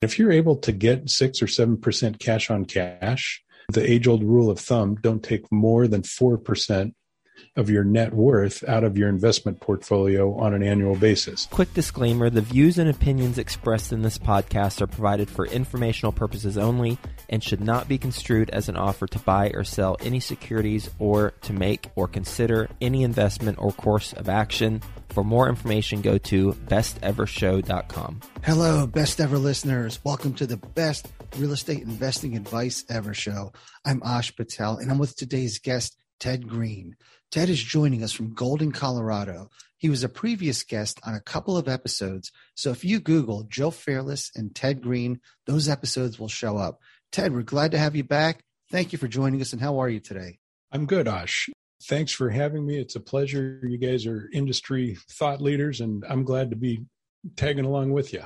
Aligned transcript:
If 0.00 0.18
you're 0.18 0.30
able 0.30 0.56
to 0.56 0.70
get 0.70 1.10
six 1.10 1.42
or 1.42 1.46
7% 1.46 2.20
cash 2.20 2.50
on 2.50 2.66
cash, 2.66 3.42
the 3.72 3.88
age 3.88 4.06
old 4.06 4.22
rule 4.22 4.48
of 4.48 4.60
thumb 4.60 4.94
don't 4.94 5.22
take 5.22 5.50
more 5.50 5.88
than 5.88 6.02
4% 6.02 6.92
of 7.56 7.70
your 7.70 7.84
net 7.84 8.12
worth 8.14 8.62
out 8.68 8.84
of 8.84 8.96
your 8.96 9.08
investment 9.08 9.60
portfolio 9.60 10.34
on 10.38 10.54
an 10.54 10.62
annual 10.62 10.96
basis. 10.96 11.46
Quick 11.50 11.72
disclaimer 11.74 12.30
the 12.30 12.40
views 12.40 12.78
and 12.78 12.88
opinions 12.88 13.38
expressed 13.38 13.92
in 13.92 14.02
this 14.02 14.18
podcast 14.18 14.80
are 14.80 14.86
provided 14.86 15.28
for 15.28 15.46
informational 15.46 16.12
purposes 16.12 16.56
only 16.56 16.98
and 17.28 17.42
should 17.42 17.60
not 17.60 17.88
be 17.88 17.98
construed 17.98 18.50
as 18.50 18.68
an 18.68 18.76
offer 18.76 19.06
to 19.06 19.18
buy 19.20 19.50
or 19.54 19.64
sell 19.64 19.96
any 20.00 20.20
securities 20.20 20.90
or 20.98 21.32
to 21.42 21.52
make 21.52 21.88
or 21.94 22.08
consider 22.08 22.68
any 22.80 23.02
investment 23.02 23.58
or 23.60 23.72
course 23.72 24.12
of 24.14 24.28
action. 24.28 24.80
For 25.10 25.24
more 25.24 25.48
information, 25.48 26.02
go 26.02 26.18
to 26.18 26.52
bestevershow.com. 26.52 28.20
Hello, 28.44 28.86
best 28.86 29.20
ever 29.20 29.38
listeners. 29.38 29.98
Welcome 30.04 30.34
to 30.34 30.46
the 30.46 30.56
best 30.56 31.08
real 31.36 31.52
estate 31.52 31.82
investing 31.82 32.36
advice 32.36 32.84
ever 32.88 33.14
show. 33.14 33.52
I'm 33.84 34.02
Ash 34.04 34.34
Patel, 34.34 34.78
and 34.78 34.90
I'm 34.90 34.98
with 34.98 35.16
today's 35.16 35.58
guest, 35.58 35.96
Ted 36.20 36.48
Greene. 36.48 36.96
Ted 37.30 37.50
is 37.50 37.62
joining 37.62 38.02
us 38.02 38.12
from 38.12 38.32
Golden, 38.32 38.72
Colorado. 38.72 39.50
He 39.76 39.90
was 39.90 40.02
a 40.02 40.08
previous 40.08 40.62
guest 40.62 40.98
on 41.04 41.14
a 41.14 41.20
couple 41.20 41.58
of 41.58 41.68
episodes. 41.68 42.32
So 42.54 42.70
if 42.70 42.84
you 42.84 43.00
Google 43.00 43.42
Joe 43.42 43.70
Fairless 43.70 44.30
and 44.34 44.54
Ted 44.54 44.80
Greene, 44.80 45.20
those 45.46 45.68
episodes 45.68 46.18
will 46.18 46.28
show 46.28 46.56
up. 46.56 46.80
Ted, 47.12 47.34
we're 47.34 47.42
glad 47.42 47.72
to 47.72 47.78
have 47.78 47.94
you 47.94 48.02
back. 48.02 48.44
Thank 48.70 48.92
you 48.92 48.98
for 48.98 49.08
joining 49.08 49.42
us. 49.42 49.52
And 49.52 49.60
how 49.60 49.78
are 49.78 49.90
you 49.90 50.00
today? 50.00 50.38
I'm 50.72 50.86
good, 50.86 51.06
Ash. 51.06 51.50
Thanks 51.84 52.12
for 52.12 52.30
having 52.30 52.66
me. 52.66 52.78
It's 52.78 52.96
a 52.96 53.00
pleasure. 53.00 53.60
You 53.62 53.76
guys 53.76 54.06
are 54.06 54.30
industry 54.32 54.96
thought 55.10 55.40
leaders, 55.42 55.80
and 55.80 56.04
I'm 56.08 56.24
glad 56.24 56.50
to 56.50 56.56
be 56.56 56.86
tagging 57.36 57.64
along 57.64 57.92
with 57.92 58.12
you. 58.12 58.24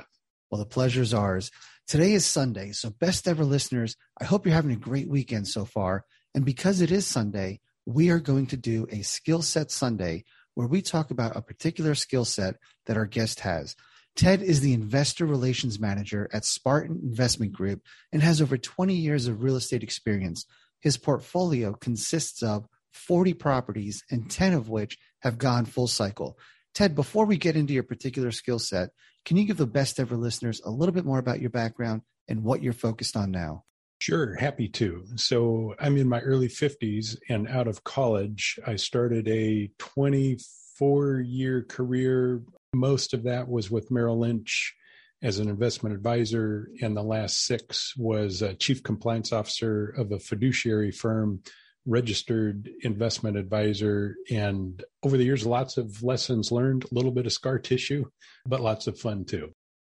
Well, 0.49 0.59
the 0.59 0.65
pleasure's 0.65 1.13
ours. 1.13 1.51
Today 1.87 2.13
is 2.13 2.25
Sunday. 2.25 2.71
So, 2.71 2.89
best 2.89 3.27
ever 3.27 3.43
listeners, 3.43 3.95
I 4.19 4.23
hope 4.23 4.45
you're 4.45 4.55
having 4.55 4.71
a 4.71 4.77
great 4.77 5.07
weekend 5.07 5.47
so 5.47 5.65
far. 5.65 6.05
And 6.33 6.45
because 6.45 6.81
it 6.81 6.91
is 6.91 7.05
Sunday, 7.05 7.59
we 7.85 8.09
are 8.09 8.19
going 8.19 8.47
to 8.47 8.57
do 8.57 8.87
a 8.91 9.01
skill 9.01 9.41
set 9.41 9.71
Sunday 9.71 10.25
where 10.55 10.67
we 10.67 10.81
talk 10.81 11.11
about 11.11 11.35
a 11.35 11.41
particular 11.41 11.95
skill 11.95 12.25
set 12.25 12.55
that 12.85 12.97
our 12.97 13.05
guest 13.05 13.41
has. 13.41 13.75
Ted 14.15 14.43
is 14.43 14.61
the 14.61 14.73
investor 14.73 15.25
relations 15.25 15.79
manager 15.79 16.29
at 16.31 16.45
Spartan 16.45 16.99
Investment 17.01 17.51
Group 17.51 17.81
and 18.11 18.21
has 18.21 18.41
over 18.41 18.57
20 18.57 18.93
years 18.93 19.27
of 19.27 19.41
real 19.41 19.55
estate 19.55 19.81
experience. 19.81 20.45
His 20.81 20.97
portfolio 20.97 21.73
consists 21.73 22.43
of 22.43 22.67
40 22.91 23.33
properties 23.33 24.03
and 24.11 24.29
10 24.29 24.53
of 24.53 24.69
which 24.69 24.99
have 25.19 25.39
gone 25.39 25.65
full 25.65 25.87
cycle. 25.87 26.37
Ted, 26.75 26.95
before 26.95 27.25
we 27.25 27.37
get 27.37 27.55
into 27.55 27.73
your 27.73 27.83
particular 27.83 28.31
skill 28.31 28.59
set, 28.59 28.89
can 29.25 29.37
you 29.37 29.45
give 29.45 29.57
the 29.57 29.65
best 29.65 29.99
ever 29.99 30.15
listeners 30.15 30.61
a 30.63 30.69
little 30.69 30.93
bit 30.93 31.05
more 31.05 31.19
about 31.19 31.41
your 31.41 31.49
background 31.49 32.01
and 32.27 32.43
what 32.43 32.61
you're 32.61 32.73
focused 32.73 33.17
on 33.17 33.31
now? 33.31 33.63
Sure, 34.05 34.35
happy 34.35 34.67
to. 34.67 35.05
So 35.15 35.75
I'm 35.79 35.95
in 35.95 36.09
my 36.09 36.19
early 36.19 36.49
50s 36.49 37.15
and 37.29 37.47
out 37.47 37.69
of 37.69 37.85
college. 37.85 38.59
I 38.67 38.75
started 38.75 39.29
a 39.29 39.71
24 39.79 41.21
year 41.21 41.63
career. 41.63 42.41
Most 42.75 43.13
of 43.13 43.23
that 43.23 43.47
was 43.47 43.71
with 43.71 43.91
Merrill 43.91 44.19
Lynch 44.19 44.75
as 45.21 45.39
an 45.39 45.47
investment 45.47 45.95
advisor, 45.95 46.67
and 46.81 46.97
the 46.97 47.01
last 47.01 47.45
six 47.45 47.95
was 47.95 48.41
a 48.41 48.55
chief 48.55 48.83
compliance 48.83 49.31
officer 49.31 49.93
of 49.97 50.11
a 50.11 50.19
fiduciary 50.19 50.91
firm, 50.91 51.39
registered 51.85 52.69
investment 52.81 53.37
advisor. 53.37 54.17
And 54.29 54.83
over 55.03 55.15
the 55.15 55.23
years, 55.23 55.45
lots 55.45 55.77
of 55.77 56.03
lessons 56.03 56.51
learned, 56.51 56.83
a 56.83 56.93
little 56.93 57.13
bit 57.13 57.25
of 57.25 57.31
scar 57.31 57.57
tissue, 57.57 58.03
but 58.45 58.59
lots 58.59 58.87
of 58.87 58.99
fun 58.99 59.23
too. 59.23 59.53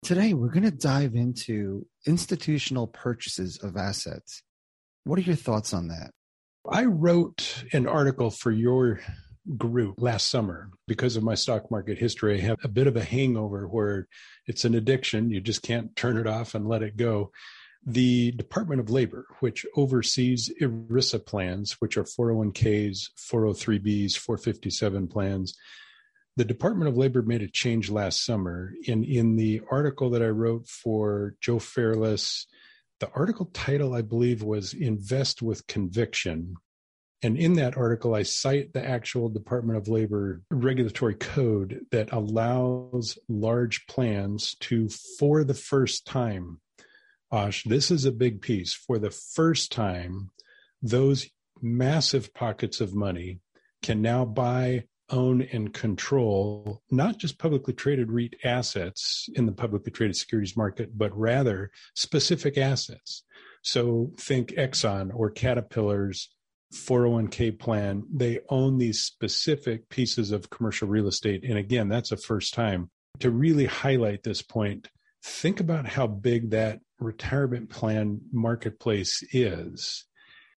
Today, 0.04 0.34
we're 0.34 0.50
going 0.50 0.64
to 0.64 0.72
dive 0.72 1.16
into 1.16 1.88
institutional 2.06 2.88
purchases 2.88 3.58
of 3.64 3.78
assets. 3.78 4.44
What 5.06 5.18
are 5.18 5.22
your 5.22 5.38
thoughts 5.38 5.74
on 5.74 5.88
that? 5.88 6.12
I 6.70 6.84
wrote 6.84 7.64
an 7.72 7.88
article 7.88 8.30
for 8.30 8.52
your 8.52 9.00
group 9.58 9.96
last 9.98 10.30
summer 10.30 10.72
because 10.90 11.16
of 11.16 11.24
my 11.24 11.36
stock 11.36 11.72
market 11.72 11.98
history. 12.00 12.38
I 12.38 12.42
have 12.42 12.58
a 12.66 12.68
bit 12.68 12.88
of 12.88 12.98
a 12.98 13.04
hangover 13.04 13.66
where 13.66 14.10
it's 14.46 14.66
an 14.66 14.76
addiction. 14.76 15.30
You 15.30 15.40
just 15.40 15.62
can't 15.62 15.96
turn 15.96 16.18
it 16.18 16.28
off 16.28 16.54
and 16.54 16.68
let 16.68 16.84
it 16.84 16.98
go. 16.98 17.32
The 17.86 18.32
Department 18.34 18.82
of 18.82 18.90
Labor, 18.90 19.26
which 19.40 19.66
oversees 19.78 20.52
ERISA 20.62 21.26
plans, 21.26 21.78
which 21.80 21.96
are 21.96 22.04
401ks, 22.04 23.08
403bs, 23.32 24.18
457 24.18 25.08
plans, 25.08 25.56
the 26.36 26.46
Department 26.46 26.90
of 26.90 26.98
Labor 26.98 27.22
made 27.22 27.42
a 27.42 27.48
change 27.48 27.90
last 27.90 28.26
summer. 28.26 28.74
In 28.86 29.04
in 29.04 29.36
the 29.36 29.62
article 29.70 30.10
that 30.12 30.22
I 30.22 30.30
wrote 30.30 30.68
for 30.68 31.36
Joe 31.42 31.60
Fairless, 31.60 32.48
the 33.00 33.12
article 33.12 33.50
title 33.54 33.94
I 33.94 34.02
believe 34.02 34.42
was 34.42 34.74
"Invest 34.74 35.42
with 35.42 35.68
Conviction." 35.68 36.56
And 37.22 37.38
in 37.38 37.54
that 37.54 37.78
article, 37.78 38.16
I 38.16 38.24
cite 38.24 38.74
the 38.74 38.86
actual 38.86 39.30
Department 39.30 39.78
of 39.78 39.88
Labor 39.88 40.42
regulatory 40.52 41.16
code 41.16 41.86
that 41.92 42.12
allows 42.12 43.18
large 43.30 43.88
plans 43.88 44.56
to, 44.60 44.90
for 45.18 45.46
the 45.46 45.54
first 45.54 46.06
time, 46.06 46.60
Ash, 47.32 47.64
this 47.64 47.92
is 47.92 48.04
a 48.04 48.12
big 48.12 48.42
piece. 48.42 48.74
For 48.74 49.00
the 49.00 49.10
first 49.10 49.72
time, 49.72 50.32
those 50.82 51.30
massive 51.62 52.34
pockets 52.34 52.82
of 52.82 52.94
money 52.94 53.40
can 53.82 54.02
now 54.02 54.26
buy 54.26 54.84
own 55.10 55.42
and 55.52 55.74
control 55.74 56.82
not 56.90 57.18
just 57.18 57.38
publicly 57.38 57.74
traded 57.74 58.12
REIT 58.12 58.36
assets 58.44 59.28
in 59.36 59.46
the 59.46 59.52
publicly 59.52 59.92
traded 59.92 60.16
securities 60.16 60.58
market, 60.58 60.98
but 60.98 61.16
rather 61.18 61.72
specific 61.96 62.58
assets. 62.58 63.24
So 63.62 64.12
think 64.18 64.50
Exxon 64.52 65.12
or 65.14 65.32
Caterpillar's 65.32 66.30
401k 66.74 67.58
plan. 67.60 68.04
They 68.12 68.40
own 68.50 68.78
these 68.78 69.02
specific 69.02 69.90
pieces 69.90 70.32
of 70.32 70.50
commercial 70.50 70.88
real 70.88 71.08
estate. 71.08 71.44
And 71.44 71.58
again, 71.58 71.88
that's 71.88 72.12
a 72.12 72.18
first 72.18 72.54
time. 72.54 72.90
To 73.20 73.30
really 73.30 73.66
highlight 73.66 74.24
this 74.24 74.42
point, 74.42 74.90
think 75.24 75.60
about 75.60 75.86
how 75.86 76.08
big 76.08 76.50
that 76.50 76.80
retirement 77.00 77.70
plan 77.70 78.22
marketplace 78.32 79.24
is 79.32 80.06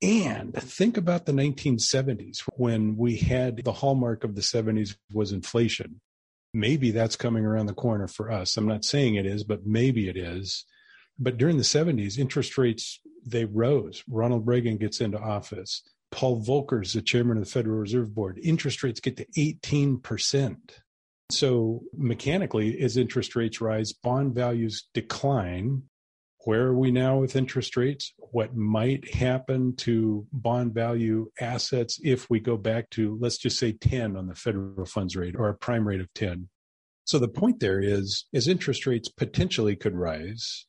and 0.02 0.54
think 0.54 0.96
about 0.96 1.26
the 1.26 1.32
1970s 1.32 2.40
when 2.56 2.96
we 2.96 3.16
had 3.16 3.64
the 3.64 3.72
hallmark 3.72 4.24
of 4.24 4.34
the 4.34 4.40
70s 4.40 4.96
was 5.12 5.32
inflation. 5.32 6.00
Maybe 6.52 6.90
that's 6.90 7.16
coming 7.16 7.44
around 7.44 7.66
the 7.66 7.74
corner 7.74 8.08
for 8.08 8.30
us. 8.30 8.56
I'm 8.56 8.68
not 8.68 8.84
saying 8.84 9.14
it 9.14 9.26
is, 9.26 9.44
but 9.44 9.66
maybe 9.66 10.08
it 10.08 10.16
is. 10.16 10.64
But 11.18 11.38
during 11.38 11.56
the 11.56 11.62
70s, 11.62 12.18
interest 12.18 12.58
rates 12.58 13.00
they 13.24 13.44
rose. 13.44 14.04
Ronald 14.08 14.46
Reagan 14.46 14.76
gets 14.76 15.00
into 15.00 15.18
office. 15.18 15.82
Paul 16.10 16.40
Volcker 16.40 16.82
is 16.82 16.92
the 16.92 17.02
chairman 17.02 17.38
of 17.38 17.44
the 17.44 17.50
Federal 17.50 17.78
Reserve 17.78 18.14
Board. 18.14 18.38
Interest 18.42 18.82
rates 18.82 19.00
get 19.00 19.16
to 19.16 19.26
18%. 19.36 20.56
So 21.30 21.82
mechanically, 21.96 22.80
as 22.80 22.96
interest 22.96 23.34
rates 23.34 23.60
rise, 23.60 23.92
bond 23.92 24.34
values 24.34 24.88
decline 24.94 25.82
where 26.46 26.66
are 26.66 26.76
we 26.76 26.92
now 26.92 27.18
with 27.18 27.34
interest 27.34 27.76
rates? 27.76 28.14
What 28.18 28.54
might 28.54 29.12
happen 29.12 29.74
to 29.78 30.24
bond 30.32 30.74
value 30.74 31.28
assets 31.40 31.98
if 32.04 32.30
we 32.30 32.38
go 32.38 32.56
back 32.56 32.88
to, 32.90 33.18
let's 33.20 33.36
just 33.36 33.58
say 33.58 33.72
10 33.72 34.16
on 34.16 34.28
the 34.28 34.34
federal 34.36 34.86
funds 34.86 35.16
rate 35.16 35.34
or 35.36 35.48
a 35.48 35.56
prime 35.56 35.86
rate 35.86 36.00
of 36.00 36.14
10? 36.14 36.48
So 37.02 37.18
the 37.18 37.26
point 37.26 37.58
there 37.58 37.80
is, 37.80 38.26
as 38.32 38.46
interest 38.46 38.86
rates 38.86 39.08
potentially 39.08 39.74
could 39.74 39.96
rise, 39.96 40.66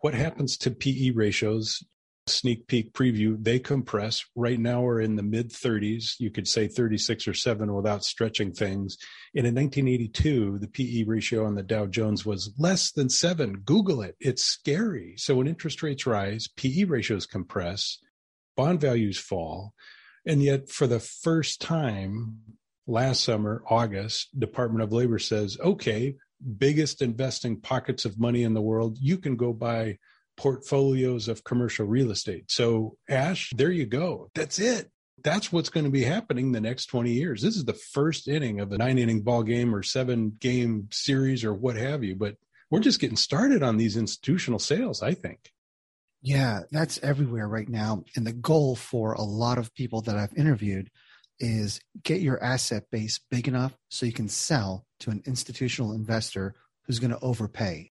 what 0.00 0.12
happens 0.12 0.58
to 0.58 0.70
PE 0.70 1.12
ratios? 1.12 1.82
Sneak 2.26 2.66
peek 2.66 2.92
preview, 2.92 3.36
they 3.42 3.58
compress. 3.58 4.24
Right 4.34 4.58
now 4.58 4.82
we're 4.82 5.00
in 5.00 5.16
the 5.16 5.22
mid 5.22 5.50
30s. 5.50 6.14
You 6.18 6.30
could 6.30 6.48
say 6.48 6.68
36 6.68 7.28
or 7.28 7.34
7 7.34 7.74
without 7.74 8.04
stretching 8.04 8.52
things. 8.52 8.96
And 9.34 9.46
in 9.46 9.54
1982, 9.54 10.58
the 10.58 10.68
PE 10.68 11.04
ratio 11.04 11.46
on 11.46 11.54
the 11.54 11.62
Dow 11.62 11.86
Jones 11.86 12.26
was 12.26 12.52
less 12.58 12.90
than 12.90 13.08
7. 13.08 13.62
Google 13.64 14.02
it. 14.02 14.16
It's 14.20 14.44
scary. 14.44 15.14
So 15.16 15.36
when 15.36 15.46
interest 15.46 15.82
rates 15.82 16.06
rise, 16.06 16.48
PE 16.56 16.84
ratios 16.84 17.26
compress, 17.26 17.98
bond 18.56 18.80
values 18.80 19.18
fall. 19.18 19.74
And 20.26 20.42
yet 20.42 20.68
for 20.68 20.86
the 20.86 21.00
first 21.00 21.60
time 21.60 22.38
last 22.86 23.22
summer, 23.22 23.62
August, 23.68 24.38
Department 24.38 24.82
of 24.82 24.92
Labor 24.92 25.18
says, 25.18 25.56
okay, 25.60 26.16
biggest 26.58 27.02
investing 27.02 27.60
pockets 27.60 28.04
of 28.04 28.18
money 28.18 28.42
in 28.42 28.54
the 28.54 28.60
world, 28.60 28.98
you 29.00 29.18
can 29.18 29.36
go 29.36 29.52
buy 29.52 29.98
portfolios 30.36 31.28
of 31.28 31.44
commercial 31.44 31.86
real 31.86 32.10
estate. 32.10 32.50
So, 32.50 32.96
Ash, 33.08 33.52
there 33.54 33.70
you 33.70 33.86
go. 33.86 34.30
That's 34.34 34.58
it. 34.58 34.90
That's 35.22 35.50
what's 35.50 35.70
going 35.70 35.84
to 35.84 35.90
be 35.90 36.04
happening 36.04 36.52
the 36.52 36.60
next 36.60 36.86
20 36.86 37.10
years. 37.10 37.42
This 37.42 37.56
is 37.56 37.64
the 37.64 37.72
first 37.72 38.28
inning 38.28 38.60
of 38.60 38.70
a 38.72 38.78
nine 38.78 38.98
inning 38.98 39.22
ball 39.22 39.42
game 39.42 39.74
or 39.74 39.82
seven 39.82 40.36
game 40.38 40.88
series 40.92 41.42
or 41.44 41.54
what 41.54 41.76
have 41.76 42.04
you. 42.04 42.14
But 42.14 42.36
we're 42.70 42.80
just 42.80 43.00
getting 43.00 43.16
started 43.16 43.62
on 43.62 43.76
these 43.76 43.96
institutional 43.96 44.58
sales, 44.58 45.02
I 45.02 45.14
think. 45.14 45.52
Yeah, 46.22 46.60
that's 46.70 46.98
everywhere 47.02 47.48
right 47.48 47.68
now. 47.68 48.04
And 48.14 48.26
the 48.26 48.32
goal 48.32 48.76
for 48.76 49.12
a 49.12 49.22
lot 49.22 49.58
of 49.58 49.74
people 49.74 50.02
that 50.02 50.16
I've 50.16 50.34
interviewed 50.36 50.90
is 51.38 51.80
get 52.02 52.20
your 52.20 52.42
asset 52.42 52.84
base 52.90 53.20
big 53.30 53.46
enough 53.48 53.76
so 53.88 54.06
you 54.06 54.12
can 54.12 54.28
sell 54.28 54.86
to 55.00 55.10
an 55.10 55.22
institutional 55.26 55.92
investor 55.92 56.54
who's 56.84 56.98
going 56.98 57.10
to 57.10 57.20
overpay 57.20 57.90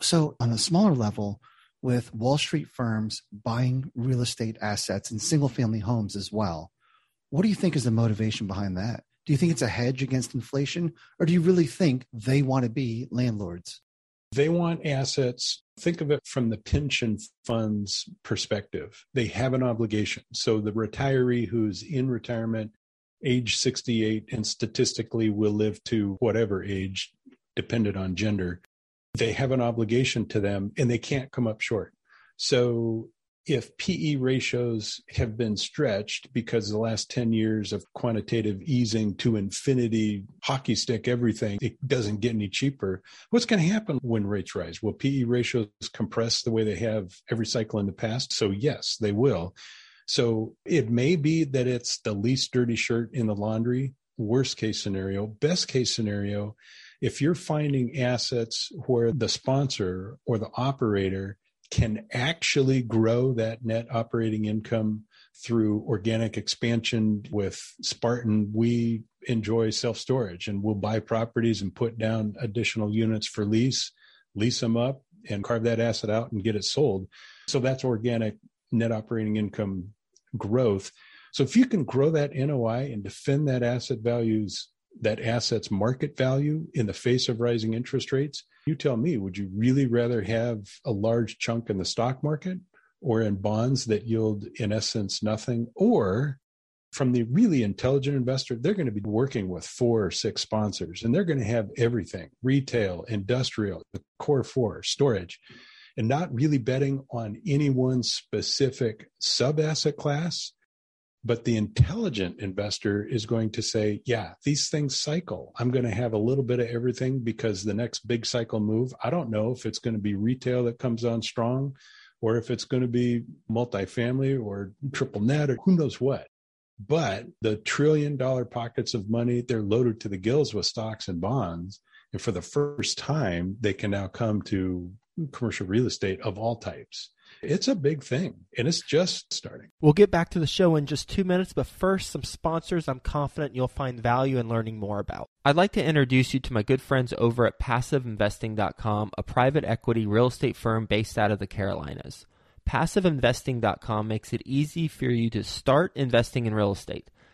So, 0.00 0.36
on 0.38 0.50
a 0.50 0.58
smaller 0.58 0.94
level, 0.94 1.40
with 1.84 2.14
Wall 2.14 2.38
Street 2.38 2.66
firms 2.66 3.22
buying 3.30 3.92
real 3.94 4.22
estate 4.22 4.56
assets 4.62 5.10
and 5.10 5.20
single 5.20 5.50
family 5.50 5.80
homes 5.80 6.16
as 6.16 6.32
well, 6.32 6.72
what 7.28 7.42
do 7.42 7.48
you 7.48 7.54
think 7.54 7.76
is 7.76 7.84
the 7.84 7.90
motivation 7.90 8.46
behind 8.46 8.78
that? 8.78 9.04
Do 9.26 9.34
you 9.34 9.36
think 9.36 9.52
it's 9.52 9.60
a 9.60 9.68
hedge 9.68 10.02
against 10.02 10.34
inflation, 10.34 10.94
or 11.20 11.26
do 11.26 11.34
you 11.34 11.42
really 11.42 11.66
think 11.66 12.06
they 12.10 12.40
want 12.40 12.64
to 12.64 12.70
be 12.70 13.06
landlords? 13.10 13.82
They 14.32 14.48
want 14.48 14.86
assets. 14.86 15.62
Think 15.78 16.00
of 16.00 16.10
it 16.10 16.20
from 16.24 16.48
the 16.48 16.56
pension 16.56 17.18
fund's 17.44 18.08
perspective. 18.22 19.04
They 19.12 19.26
have 19.26 19.52
an 19.52 19.62
obligation. 19.62 20.22
So 20.32 20.62
the 20.62 20.72
retiree 20.72 21.48
who's 21.48 21.82
in 21.82 22.08
retirement, 22.08 22.72
age 23.22 23.58
68, 23.58 24.30
and 24.32 24.46
statistically 24.46 25.28
will 25.28 25.52
live 25.52 25.84
to 25.84 26.16
whatever 26.20 26.64
age, 26.64 27.12
dependent 27.54 27.98
on 27.98 28.16
gender, 28.16 28.62
they 29.16 29.32
have 29.32 29.52
an 29.52 29.60
obligation 29.60 30.26
to 30.28 30.40
them 30.40 30.72
and 30.76 30.90
they 30.90 30.98
can't 30.98 31.30
come 31.30 31.46
up 31.46 31.60
short. 31.60 31.94
So 32.36 33.10
if 33.46 33.76
PE 33.76 34.16
ratios 34.16 35.02
have 35.10 35.36
been 35.36 35.56
stretched 35.56 36.32
because 36.32 36.70
the 36.70 36.78
last 36.78 37.10
10 37.10 37.32
years 37.32 37.72
of 37.72 37.84
quantitative 37.92 38.60
easing 38.62 39.14
to 39.16 39.36
infinity 39.36 40.24
hockey 40.42 40.74
stick 40.74 41.06
everything, 41.06 41.58
it 41.60 41.76
doesn't 41.86 42.20
get 42.20 42.34
any 42.34 42.48
cheaper. 42.48 43.02
What's 43.30 43.44
going 43.44 43.60
to 43.60 43.68
happen 43.68 43.98
when 44.02 44.26
rates 44.26 44.54
rise? 44.54 44.82
Will 44.82 44.94
PE 44.94 45.24
ratios 45.24 45.68
compress 45.92 46.42
the 46.42 46.52
way 46.52 46.64
they 46.64 46.76
have 46.76 47.10
every 47.30 47.46
cycle 47.46 47.78
in 47.78 47.86
the 47.86 47.92
past? 47.92 48.32
So, 48.32 48.50
yes, 48.50 48.96
they 48.98 49.12
will. 49.12 49.54
So, 50.06 50.56
it 50.64 50.90
may 50.90 51.16
be 51.16 51.44
that 51.44 51.66
it's 51.66 51.98
the 51.98 52.12
least 52.12 52.52
dirty 52.52 52.76
shirt 52.76 53.10
in 53.12 53.26
the 53.26 53.34
laundry, 53.34 53.94
worst 54.16 54.56
case 54.56 54.82
scenario. 54.82 55.26
Best 55.26 55.68
case 55.68 55.94
scenario, 55.94 56.56
if 57.00 57.20
you're 57.20 57.34
finding 57.34 57.98
assets 58.00 58.70
where 58.86 59.12
the 59.12 59.28
sponsor 59.28 60.16
or 60.26 60.38
the 60.38 60.50
operator 60.54 61.38
can 61.70 62.06
actually 62.12 62.82
grow 62.82 63.32
that 63.34 63.64
net 63.64 63.86
operating 63.90 64.44
income 64.44 65.04
through 65.42 65.84
organic 65.88 66.36
expansion 66.36 67.24
with 67.30 67.60
Spartan, 67.82 68.50
we 68.54 69.02
enjoy 69.26 69.70
self 69.70 69.98
storage 69.98 70.46
and 70.46 70.62
we'll 70.62 70.74
buy 70.74 71.00
properties 71.00 71.62
and 71.62 71.74
put 71.74 71.98
down 71.98 72.34
additional 72.40 72.94
units 72.94 73.26
for 73.26 73.44
lease, 73.44 73.92
lease 74.34 74.60
them 74.60 74.76
up, 74.76 75.02
and 75.28 75.42
carve 75.42 75.64
that 75.64 75.80
asset 75.80 76.10
out 76.10 76.30
and 76.32 76.44
get 76.44 76.56
it 76.56 76.64
sold. 76.64 77.08
So 77.48 77.58
that's 77.58 77.84
organic 77.84 78.36
net 78.70 78.92
operating 78.92 79.36
income 79.36 79.88
growth. 80.36 80.90
So 81.32 81.42
if 81.42 81.56
you 81.56 81.66
can 81.66 81.84
grow 81.84 82.10
that 82.10 82.34
NOI 82.34 82.92
and 82.92 83.02
defend 83.02 83.48
that 83.48 83.62
asset 83.62 83.98
values, 83.98 84.68
that 85.00 85.20
asset's 85.20 85.70
market 85.70 86.16
value 86.16 86.66
in 86.74 86.86
the 86.86 86.92
face 86.92 87.28
of 87.28 87.40
rising 87.40 87.74
interest 87.74 88.12
rates, 88.12 88.44
you 88.66 88.74
tell 88.74 88.96
me, 88.96 89.16
would 89.16 89.36
you 89.36 89.50
really 89.54 89.86
rather 89.86 90.22
have 90.22 90.60
a 90.84 90.90
large 90.90 91.38
chunk 91.38 91.68
in 91.70 91.78
the 91.78 91.84
stock 91.84 92.22
market 92.22 92.58
or 93.00 93.20
in 93.20 93.36
bonds 93.36 93.84
that 93.86 94.06
yield, 94.06 94.44
in 94.56 94.72
essence, 94.72 95.22
nothing? 95.22 95.66
Or 95.76 96.38
from 96.92 97.12
the 97.12 97.24
really 97.24 97.62
intelligent 97.62 98.16
investor, 98.16 98.54
they're 98.54 98.72
going 98.72 98.86
to 98.86 98.92
be 98.92 99.02
working 99.04 99.48
with 99.48 99.66
four 99.66 100.06
or 100.06 100.10
six 100.10 100.40
sponsors 100.40 101.02
and 101.02 101.14
they're 101.14 101.24
going 101.24 101.40
to 101.40 101.44
have 101.44 101.68
everything 101.76 102.30
retail, 102.42 103.04
industrial, 103.08 103.82
the 103.92 104.00
core 104.18 104.44
four, 104.44 104.82
storage, 104.82 105.40
and 105.96 106.08
not 106.08 106.32
really 106.32 106.58
betting 106.58 107.04
on 107.10 107.42
any 107.46 107.68
one 107.68 108.02
specific 108.02 109.10
sub 109.18 109.60
asset 109.60 109.96
class 109.96 110.52
but 111.24 111.44
the 111.44 111.56
intelligent 111.56 112.40
investor 112.40 113.02
is 113.02 113.24
going 113.24 113.50
to 113.50 113.62
say, 113.62 114.02
yeah, 114.04 114.34
these 114.44 114.68
things 114.68 114.96
cycle. 115.00 115.52
I'm 115.58 115.70
going 115.70 115.86
to 115.86 115.94
have 115.94 116.12
a 116.12 116.18
little 116.18 116.44
bit 116.44 116.60
of 116.60 116.68
everything 116.68 117.20
because 117.20 117.64
the 117.64 117.72
next 117.72 118.06
big 118.06 118.26
cycle 118.26 118.60
move, 118.60 118.92
I 119.02 119.08
don't 119.08 119.30
know 119.30 119.50
if 119.50 119.64
it's 119.64 119.78
going 119.78 119.94
to 119.94 120.00
be 120.00 120.14
retail 120.14 120.64
that 120.64 120.78
comes 120.78 121.04
on 121.04 121.22
strong 121.22 121.76
or 122.20 122.36
if 122.36 122.50
it's 122.50 122.64
going 122.64 122.82
to 122.82 122.88
be 122.88 123.24
multifamily 123.50 124.42
or 124.42 124.72
triple 124.92 125.22
net 125.22 125.50
or 125.50 125.58
who 125.64 125.76
knows 125.76 125.98
what. 126.00 126.26
But 126.78 127.26
the 127.40 127.56
trillion 127.56 128.16
dollar 128.16 128.44
pockets 128.44 128.92
of 128.92 129.08
money, 129.08 129.40
they're 129.40 129.62
loaded 129.62 130.00
to 130.00 130.08
the 130.08 130.18
gills 130.18 130.52
with 130.52 130.66
stocks 130.66 131.08
and 131.08 131.20
bonds. 131.20 131.80
And 132.12 132.20
for 132.20 132.32
the 132.32 132.42
first 132.42 132.98
time, 132.98 133.56
they 133.60 133.72
can 133.72 133.92
now 133.92 134.08
come 134.08 134.42
to 134.42 134.90
commercial 135.32 135.66
real 135.66 135.86
estate 135.86 136.20
of 136.20 136.38
all 136.38 136.56
types. 136.56 137.10
It's 137.44 137.68
a 137.68 137.74
big 137.74 138.02
thing, 138.02 138.34
and 138.56 138.66
it's 138.66 138.80
just 138.80 139.32
starting. 139.32 139.68
We'll 139.80 139.92
get 139.92 140.10
back 140.10 140.30
to 140.30 140.38
the 140.38 140.46
show 140.46 140.76
in 140.76 140.86
just 140.86 141.08
two 141.08 141.24
minutes, 141.24 141.52
but 141.52 141.66
first, 141.66 142.10
some 142.10 142.22
sponsors 142.22 142.88
I'm 142.88 143.00
confident 143.00 143.54
you'll 143.54 143.68
find 143.68 144.00
value 144.00 144.38
in 144.38 144.48
learning 144.48 144.78
more 144.78 144.98
about. 144.98 145.28
I'd 145.44 145.56
like 145.56 145.72
to 145.72 145.84
introduce 145.84 146.34
you 146.34 146.40
to 146.40 146.52
my 146.52 146.62
good 146.62 146.80
friends 146.80 147.12
over 147.18 147.46
at 147.46 147.60
PassiveInvesting.com, 147.60 149.10
a 149.16 149.22
private 149.22 149.64
equity 149.64 150.06
real 150.06 150.28
estate 150.28 150.56
firm 150.56 150.86
based 150.86 151.18
out 151.18 151.30
of 151.30 151.38
the 151.38 151.46
Carolinas. 151.46 152.26
PassiveInvesting.com 152.68 154.08
makes 154.08 154.32
it 154.32 154.42
easy 154.44 154.88
for 154.88 155.04
you 155.04 155.28
to 155.30 155.44
start 155.44 155.92
investing 155.94 156.46
in 156.46 156.54
real 156.54 156.72
estate. 156.72 157.10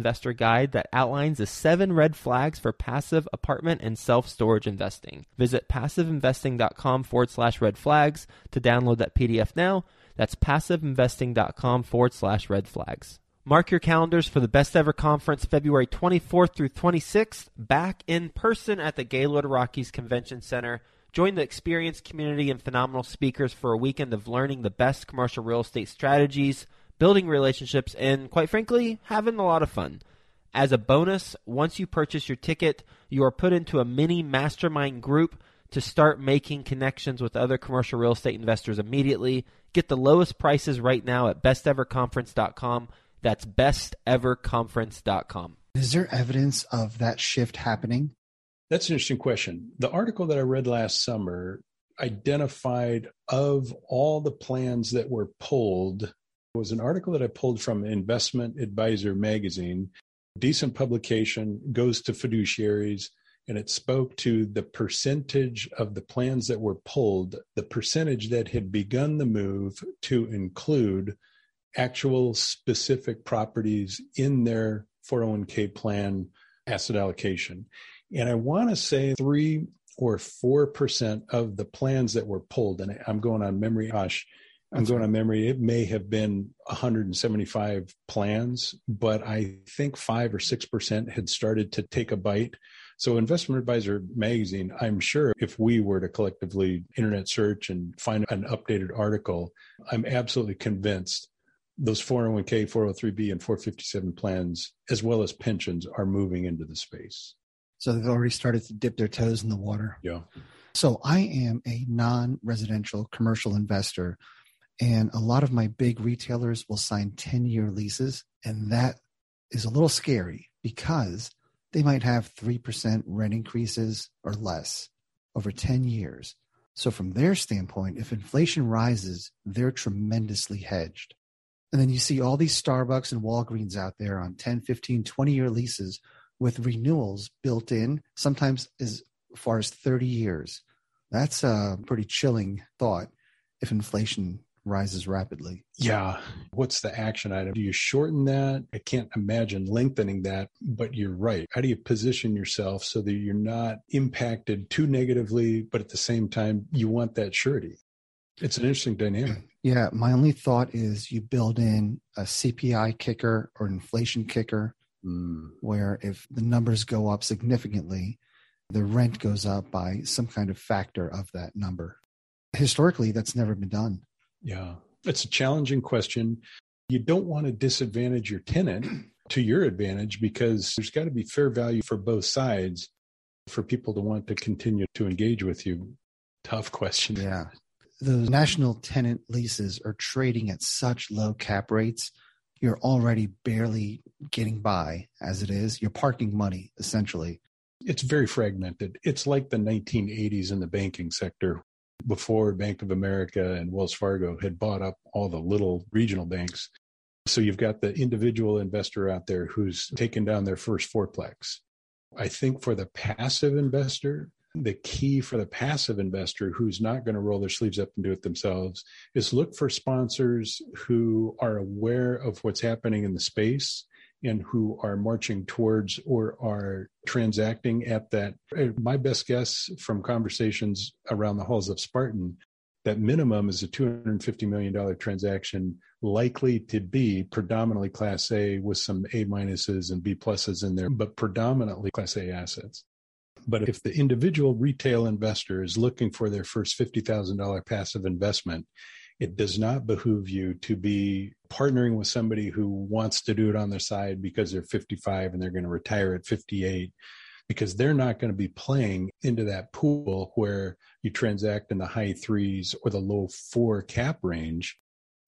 investor 0.00 0.32
guide 0.32 0.72
that 0.72 0.88
outlines 0.92 1.38
the 1.38 1.46
seven 1.46 1.92
red 1.92 2.16
flags 2.16 2.58
for 2.58 2.72
passive 2.72 3.28
apartment 3.32 3.82
and 3.82 3.98
self 3.98 4.28
storage 4.28 4.66
investing. 4.66 5.26
Visit 5.36 5.68
passiveinvesting.com 5.68 7.02
forward 7.02 7.30
slash 7.30 7.60
red 7.60 7.76
flags 7.76 8.26
to 8.50 8.60
download 8.60 8.98
that 8.98 9.14
PDF 9.14 9.54
now. 9.54 9.84
That's 10.16 10.34
passiveinvesting.com 10.34 11.82
forward 11.82 12.14
slash 12.14 12.48
red 12.48 12.66
flags. 12.66 13.20
Mark 13.44 13.70
your 13.70 13.80
calendars 13.80 14.28
for 14.28 14.40
the 14.40 14.48
Best 14.48 14.76
Ever 14.76 14.92
Conference 14.92 15.44
February 15.44 15.86
24th 15.86 16.54
through 16.54 16.68
26th, 16.68 17.48
back 17.56 18.02
in 18.06 18.28
person 18.30 18.78
at 18.78 18.96
the 18.96 19.04
Gaylord 19.04 19.46
Rockies 19.46 19.90
Convention 19.90 20.42
Center. 20.42 20.82
Join 21.12 21.34
the 21.34 21.42
experienced 21.42 22.04
community 22.04 22.50
and 22.50 22.62
phenomenal 22.62 23.02
speakers 23.02 23.52
for 23.52 23.72
a 23.72 23.78
weekend 23.78 24.14
of 24.14 24.28
learning 24.28 24.62
the 24.62 24.70
best 24.70 25.06
commercial 25.06 25.42
real 25.42 25.60
estate 25.60 25.88
strategies 25.88 26.66
building 27.00 27.26
relationships, 27.26 27.94
and 27.94 28.30
quite 28.30 28.48
frankly, 28.48 29.00
having 29.04 29.38
a 29.38 29.44
lot 29.44 29.64
of 29.64 29.70
fun. 29.70 30.00
As 30.54 30.70
a 30.70 30.78
bonus, 30.78 31.34
once 31.46 31.80
you 31.80 31.86
purchase 31.86 32.28
your 32.28 32.36
ticket, 32.36 32.84
you 33.08 33.24
are 33.24 33.32
put 33.32 33.54
into 33.54 33.80
a 33.80 33.84
mini 33.84 34.22
mastermind 34.22 35.02
group 35.02 35.42
to 35.70 35.80
start 35.80 36.20
making 36.20 36.64
connections 36.64 37.22
with 37.22 37.36
other 37.36 37.56
commercial 37.56 37.98
real 37.98 38.12
estate 38.12 38.34
investors 38.34 38.78
immediately. 38.78 39.46
Get 39.72 39.88
the 39.88 39.96
lowest 39.96 40.38
prices 40.38 40.78
right 40.80 41.02
now 41.04 41.28
at 41.28 41.42
besteverconference.com. 41.42 42.88
That's 43.22 43.46
besteverconference.com. 43.46 45.56
Is 45.74 45.92
there 45.92 46.12
evidence 46.12 46.64
of 46.64 46.98
that 46.98 47.20
shift 47.20 47.56
happening? 47.56 48.10
That's 48.68 48.88
an 48.88 48.94
interesting 48.94 49.18
question. 49.18 49.70
The 49.78 49.90
article 49.90 50.26
that 50.26 50.38
I 50.38 50.42
read 50.42 50.66
last 50.66 51.04
summer 51.04 51.60
identified 52.00 53.08
of 53.28 53.72
all 53.88 54.20
the 54.20 54.32
plans 54.32 54.90
that 54.92 55.08
were 55.08 55.30
pulled 55.38 56.02
it 56.02 56.12
was 56.54 56.72
an 56.72 56.80
article 56.80 57.12
that 57.12 57.22
I 57.22 57.28
pulled 57.28 57.60
from 57.60 57.84
Investment 57.84 58.60
Advisor 58.60 59.14
magazine. 59.14 59.90
Decent 60.38 60.74
publication 60.74 61.60
goes 61.72 62.02
to 62.02 62.12
fiduciaries, 62.12 63.10
and 63.46 63.56
it 63.56 63.70
spoke 63.70 64.16
to 64.16 64.46
the 64.46 64.62
percentage 64.62 65.68
of 65.78 65.94
the 65.94 66.02
plans 66.02 66.48
that 66.48 66.60
were 66.60 66.76
pulled, 66.84 67.36
the 67.54 67.62
percentage 67.62 68.30
that 68.30 68.48
had 68.48 68.72
begun 68.72 69.18
the 69.18 69.26
move 69.26 69.82
to 70.02 70.26
include 70.26 71.16
actual 71.76 72.34
specific 72.34 73.24
properties 73.24 74.00
in 74.16 74.44
their 74.44 74.86
401k 75.08 75.72
plan 75.72 76.28
asset 76.66 76.96
allocation. 76.96 77.66
And 78.12 78.28
I 78.28 78.34
want 78.34 78.70
to 78.70 78.76
say 78.76 79.14
three 79.14 79.66
or 79.96 80.16
4% 80.16 81.22
of 81.30 81.56
the 81.56 81.64
plans 81.64 82.14
that 82.14 82.26
were 82.26 82.40
pulled, 82.40 82.80
and 82.80 82.98
I'm 83.06 83.20
going 83.20 83.42
on 83.42 83.60
memory, 83.60 83.90
Josh, 83.90 84.26
I'm 84.72 84.84
going 84.84 85.02
on 85.02 85.10
memory. 85.10 85.48
It 85.48 85.58
may 85.58 85.84
have 85.86 86.08
been 86.08 86.50
175 86.66 87.94
plans, 88.06 88.74
but 88.86 89.26
I 89.26 89.56
think 89.68 89.96
five 89.96 90.32
or 90.32 90.38
six 90.38 90.64
percent 90.64 91.10
had 91.10 91.28
started 91.28 91.72
to 91.72 91.82
take 91.82 92.12
a 92.12 92.16
bite. 92.16 92.54
So, 92.96 93.16
Investment 93.16 93.58
Advisor 93.58 94.02
magazine, 94.14 94.72
I'm 94.80 95.00
sure 95.00 95.32
if 95.38 95.58
we 95.58 95.80
were 95.80 96.00
to 96.00 96.08
collectively 96.08 96.84
internet 96.96 97.28
search 97.28 97.70
and 97.70 97.98
find 97.98 98.26
an 98.30 98.44
updated 98.44 98.96
article, 98.96 99.52
I'm 99.90 100.06
absolutely 100.06 100.54
convinced 100.54 101.28
those 101.76 102.00
401k, 102.02 102.70
403b, 102.70 103.32
and 103.32 103.42
457 103.42 104.12
plans, 104.12 104.72
as 104.90 105.02
well 105.02 105.22
as 105.22 105.32
pensions, 105.32 105.86
are 105.86 106.04
moving 106.04 106.44
into 106.44 106.64
the 106.64 106.76
space. 106.76 107.34
So 107.78 107.92
they've 107.94 108.06
already 108.06 108.30
started 108.30 108.64
to 108.64 108.74
dip 108.74 108.98
their 108.98 109.08
toes 109.08 109.42
in 109.42 109.48
the 109.48 109.56
water. 109.56 109.98
Yeah. 110.02 110.20
So 110.74 111.00
I 111.02 111.20
am 111.20 111.62
a 111.66 111.86
non 111.88 112.38
residential 112.44 113.06
commercial 113.06 113.56
investor, 113.56 114.18
and 114.80 115.10
a 115.12 115.18
lot 115.18 115.42
of 115.42 115.52
my 115.52 115.66
big 115.66 116.00
retailers 116.00 116.64
will 116.68 116.78
sign 116.78 117.12
10 117.12 117.44
year 117.44 117.70
leases. 117.70 118.24
And 118.44 118.72
that 118.72 118.96
is 119.50 119.64
a 119.64 119.70
little 119.70 119.88
scary 119.88 120.48
because 120.62 121.30
they 121.72 121.82
might 121.82 122.02
have 122.02 122.34
3% 122.34 123.02
rent 123.06 123.34
increases 123.34 124.08
or 124.24 124.32
less 124.32 124.88
over 125.34 125.52
10 125.52 125.84
years. 125.84 126.34
So, 126.74 126.90
from 126.90 127.12
their 127.12 127.34
standpoint, 127.34 127.98
if 127.98 128.12
inflation 128.12 128.66
rises, 128.66 129.32
they're 129.44 129.72
tremendously 129.72 130.58
hedged. 130.58 131.14
And 131.72 131.80
then 131.80 131.90
you 131.90 131.98
see 131.98 132.20
all 132.20 132.36
these 132.36 132.60
Starbucks 132.60 133.12
and 133.12 133.22
Walgreens 133.22 133.76
out 133.76 133.94
there 133.98 134.18
on 134.18 134.34
10, 134.34 134.62
15, 134.62 135.04
20 135.04 135.32
year 135.32 135.50
leases 135.50 136.00
with 136.38 136.60
renewals 136.60 137.30
built 137.42 137.70
in, 137.70 138.00
sometimes 138.16 138.68
as 138.80 139.02
far 139.36 139.58
as 139.58 139.68
30 139.68 140.06
years. 140.06 140.62
That's 141.10 141.44
a 141.44 141.76
pretty 141.86 142.04
chilling 142.04 142.62
thought 142.78 143.08
if 143.60 143.72
inflation 143.72 144.40
rises 144.70 145.06
rapidly. 145.06 145.64
Yeah. 145.76 146.20
What's 146.52 146.80
the 146.80 146.98
action 146.98 147.32
item? 147.32 147.52
Do 147.52 147.60
you 147.60 147.72
shorten 147.72 148.24
that? 148.26 148.64
I 148.72 148.78
can't 148.78 149.10
imagine 149.16 149.66
lengthening 149.66 150.22
that, 150.22 150.48
but 150.62 150.94
you're 150.94 151.14
right. 151.14 151.46
How 151.50 151.60
do 151.60 151.68
you 151.68 151.76
position 151.76 152.36
yourself 152.36 152.84
so 152.84 153.02
that 153.02 153.12
you're 153.12 153.34
not 153.34 153.78
impacted 153.90 154.70
too 154.70 154.86
negatively, 154.86 155.62
but 155.62 155.80
at 155.80 155.88
the 155.88 155.96
same 155.96 156.28
time, 156.28 156.66
you 156.72 156.88
want 156.88 157.16
that 157.16 157.34
surety? 157.34 157.76
It's 158.40 158.56
an 158.56 158.64
interesting 158.64 158.96
dynamic. 158.96 159.42
Yeah. 159.62 159.90
My 159.92 160.12
only 160.12 160.32
thought 160.32 160.74
is 160.74 161.12
you 161.12 161.20
build 161.20 161.58
in 161.58 162.00
a 162.16 162.22
CPI 162.22 162.98
kicker 162.98 163.50
or 163.58 163.66
inflation 163.66 164.24
kicker, 164.24 164.74
mm. 165.04 165.50
where 165.60 165.98
if 166.00 166.26
the 166.30 166.42
numbers 166.42 166.84
go 166.84 167.08
up 167.08 167.22
significantly, 167.22 168.18
the 168.70 168.84
rent 168.84 169.18
goes 169.18 169.44
up 169.44 169.70
by 169.70 170.02
some 170.04 170.26
kind 170.26 170.48
of 170.48 170.56
factor 170.56 171.08
of 171.08 171.28
that 171.34 171.56
number. 171.56 171.98
Historically, 172.56 173.12
that's 173.12 173.36
never 173.36 173.54
been 173.54 173.68
done. 173.68 174.02
Yeah, 174.42 174.74
it's 175.04 175.24
a 175.24 175.28
challenging 175.28 175.82
question. 175.82 176.38
You 176.88 176.98
don't 176.98 177.26
want 177.26 177.46
to 177.46 177.52
disadvantage 177.52 178.30
your 178.30 178.40
tenant 178.40 179.06
to 179.30 179.40
your 179.40 179.62
advantage 179.62 180.20
because 180.20 180.74
there's 180.76 180.90
got 180.90 181.04
to 181.04 181.10
be 181.10 181.24
fair 181.24 181.50
value 181.50 181.82
for 181.82 181.96
both 181.96 182.24
sides 182.24 182.88
for 183.48 183.62
people 183.62 183.94
to 183.94 184.00
want 184.00 184.26
to 184.26 184.34
continue 184.34 184.86
to 184.94 185.06
engage 185.06 185.42
with 185.42 185.66
you. 185.66 185.94
Tough 186.44 186.72
question. 186.72 187.16
Yeah. 187.16 187.44
The 188.00 188.16
national 188.16 188.74
tenant 188.74 189.20
leases 189.28 189.80
are 189.84 189.92
trading 189.92 190.50
at 190.50 190.62
such 190.62 191.10
low 191.10 191.34
cap 191.34 191.70
rates. 191.70 192.12
You're 192.60 192.78
already 192.78 193.28
barely 193.44 194.02
getting 194.30 194.60
by 194.60 195.08
as 195.20 195.42
it 195.42 195.50
is. 195.50 195.80
You're 195.80 195.90
parking 195.90 196.36
money, 196.36 196.72
essentially. 196.78 197.40
It's 197.80 198.02
very 198.02 198.26
fragmented. 198.26 198.98
It's 199.02 199.26
like 199.26 199.50
the 199.50 199.56
1980s 199.56 200.50
in 200.50 200.60
the 200.60 200.66
banking 200.66 201.10
sector 201.10 201.62
before 202.06 202.52
Bank 202.52 202.82
of 202.82 202.90
America 202.90 203.54
and 203.54 203.72
Wells 203.72 203.92
Fargo 203.92 204.36
had 204.40 204.58
bought 204.58 204.82
up 204.82 204.96
all 205.12 205.28
the 205.28 205.38
little 205.38 205.84
regional 205.92 206.26
banks. 206.26 206.70
So 207.26 207.40
you've 207.40 207.56
got 207.56 207.80
the 207.80 207.94
individual 207.94 208.58
investor 208.58 209.08
out 209.08 209.26
there 209.26 209.46
who's 209.46 209.88
taken 209.88 210.24
down 210.24 210.44
their 210.44 210.56
first 210.56 210.92
fourplex. 210.92 211.58
I 212.16 212.28
think 212.28 212.62
for 212.62 212.74
the 212.74 212.86
passive 212.86 213.56
investor, 213.56 214.30
the 214.54 214.74
key 214.74 215.20
for 215.20 215.36
the 215.36 215.46
passive 215.46 215.98
investor 215.98 216.50
who's 216.50 216.80
not 216.80 217.04
going 217.04 217.14
to 217.14 217.20
roll 217.20 217.38
their 217.38 217.48
sleeves 217.48 217.78
up 217.78 217.90
and 217.94 218.04
do 218.04 218.10
it 218.10 218.22
themselves 218.22 218.84
is 219.14 219.32
look 219.32 219.54
for 219.54 219.68
sponsors 219.68 220.60
who 220.76 221.36
are 221.38 221.58
aware 221.58 222.14
of 222.14 222.42
what's 222.42 222.60
happening 222.60 223.04
in 223.04 223.14
the 223.14 223.20
space 223.20 223.84
and 224.22 224.42
who 224.42 224.78
are 224.82 224.96
marching 224.96 225.44
towards 225.46 225.98
or 226.06 226.36
are 226.40 226.88
transacting 227.06 227.86
at 227.86 228.10
that. 228.10 228.34
Eh, 228.56 228.70
my 228.78 228.96
best 228.96 229.26
guess 229.26 229.70
from 229.78 230.02
conversations 230.02 230.94
around 231.10 231.36
the 231.36 231.44
halls 231.44 231.68
of 231.68 231.80
Spartan, 231.80 232.36
that 232.84 232.98
minimum 232.98 233.48
is 233.48 233.62
a 233.62 233.68
$250 233.68 234.48
million 234.48 234.96
transaction 234.98 235.78
likely 236.02 236.58
to 236.58 236.80
be 236.80 237.22
predominantly 237.24 237.90
class 237.90 238.30
A 238.32 238.58
with 238.58 238.78
some 238.78 239.04
A 239.12 239.24
minuses 239.26 239.92
and 239.92 240.02
B 240.02 240.14
pluses 240.14 240.64
in 240.64 240.74
there, 240.74 240.90
but 240.90 241.16
predominantly 241.16 241.90
class 241.90 242.16
A 242.16 242.30
assets. 242.30 242.84
But 243.46 243.68
if 243.68 243.82
the 243.82 243.94
individual 243.94 244.54
retail 244.54 245.06
investor 245.06 245.62
is 245.62 245.78
looking 245.78 246.10
for 246.10 246.30
their 246.30 246.44
first 246.44 246.78
$50,000 246.78 247.66
passive 247.66 248.04
investment, 248.04 248.66
it 249.20 249.36
does 249.36 249.58
not 249.58 249.86
behoove 249.86 250.30
you 250.30 250.54
to 250.54 250.74
be 250.74 251.34
partnering 251.50 251.96
with 251.96 252.06
somebody 252.06 252.48
who 252.48 252.68
wants 252.68 253.20
to 253.20 253.34
do 253.34 253.50
it 253.50 253.56
on 253.56 253.68
their 253.68 253.78
side 253.78 254.22
because 254.22 254.50
they're 254.50 254.62
55 254.62 255.34
and 255.34 255.42
they're 255.42 255.50
going 255.50 255.64
to 255.64 255.68
retire 255.68 256.14
at 256.14 256.24
58 256.24 256.90
because 257.46 257.76
they're 257.76 257.92
not 257.92 258.18
going 258.18 258.32
to 258.32 258.36
be 258.36 258.48
playing 258.48 259.10
into 259.22 259.44
that 259.44 259.72
pool 259.72 260.32
where 260.36 260.78
you 261.02 261.10
transact 261.10 261.70
in 261.70 261.78
the 261.78 261.86
high 261.86 262.14
threes 262.14 262.74
or 262.82 262.90
the 262.90 262.98
low 262.98 263.28
four 263.28 263.82
cap 263.82 264.18
range. 264.22 264.78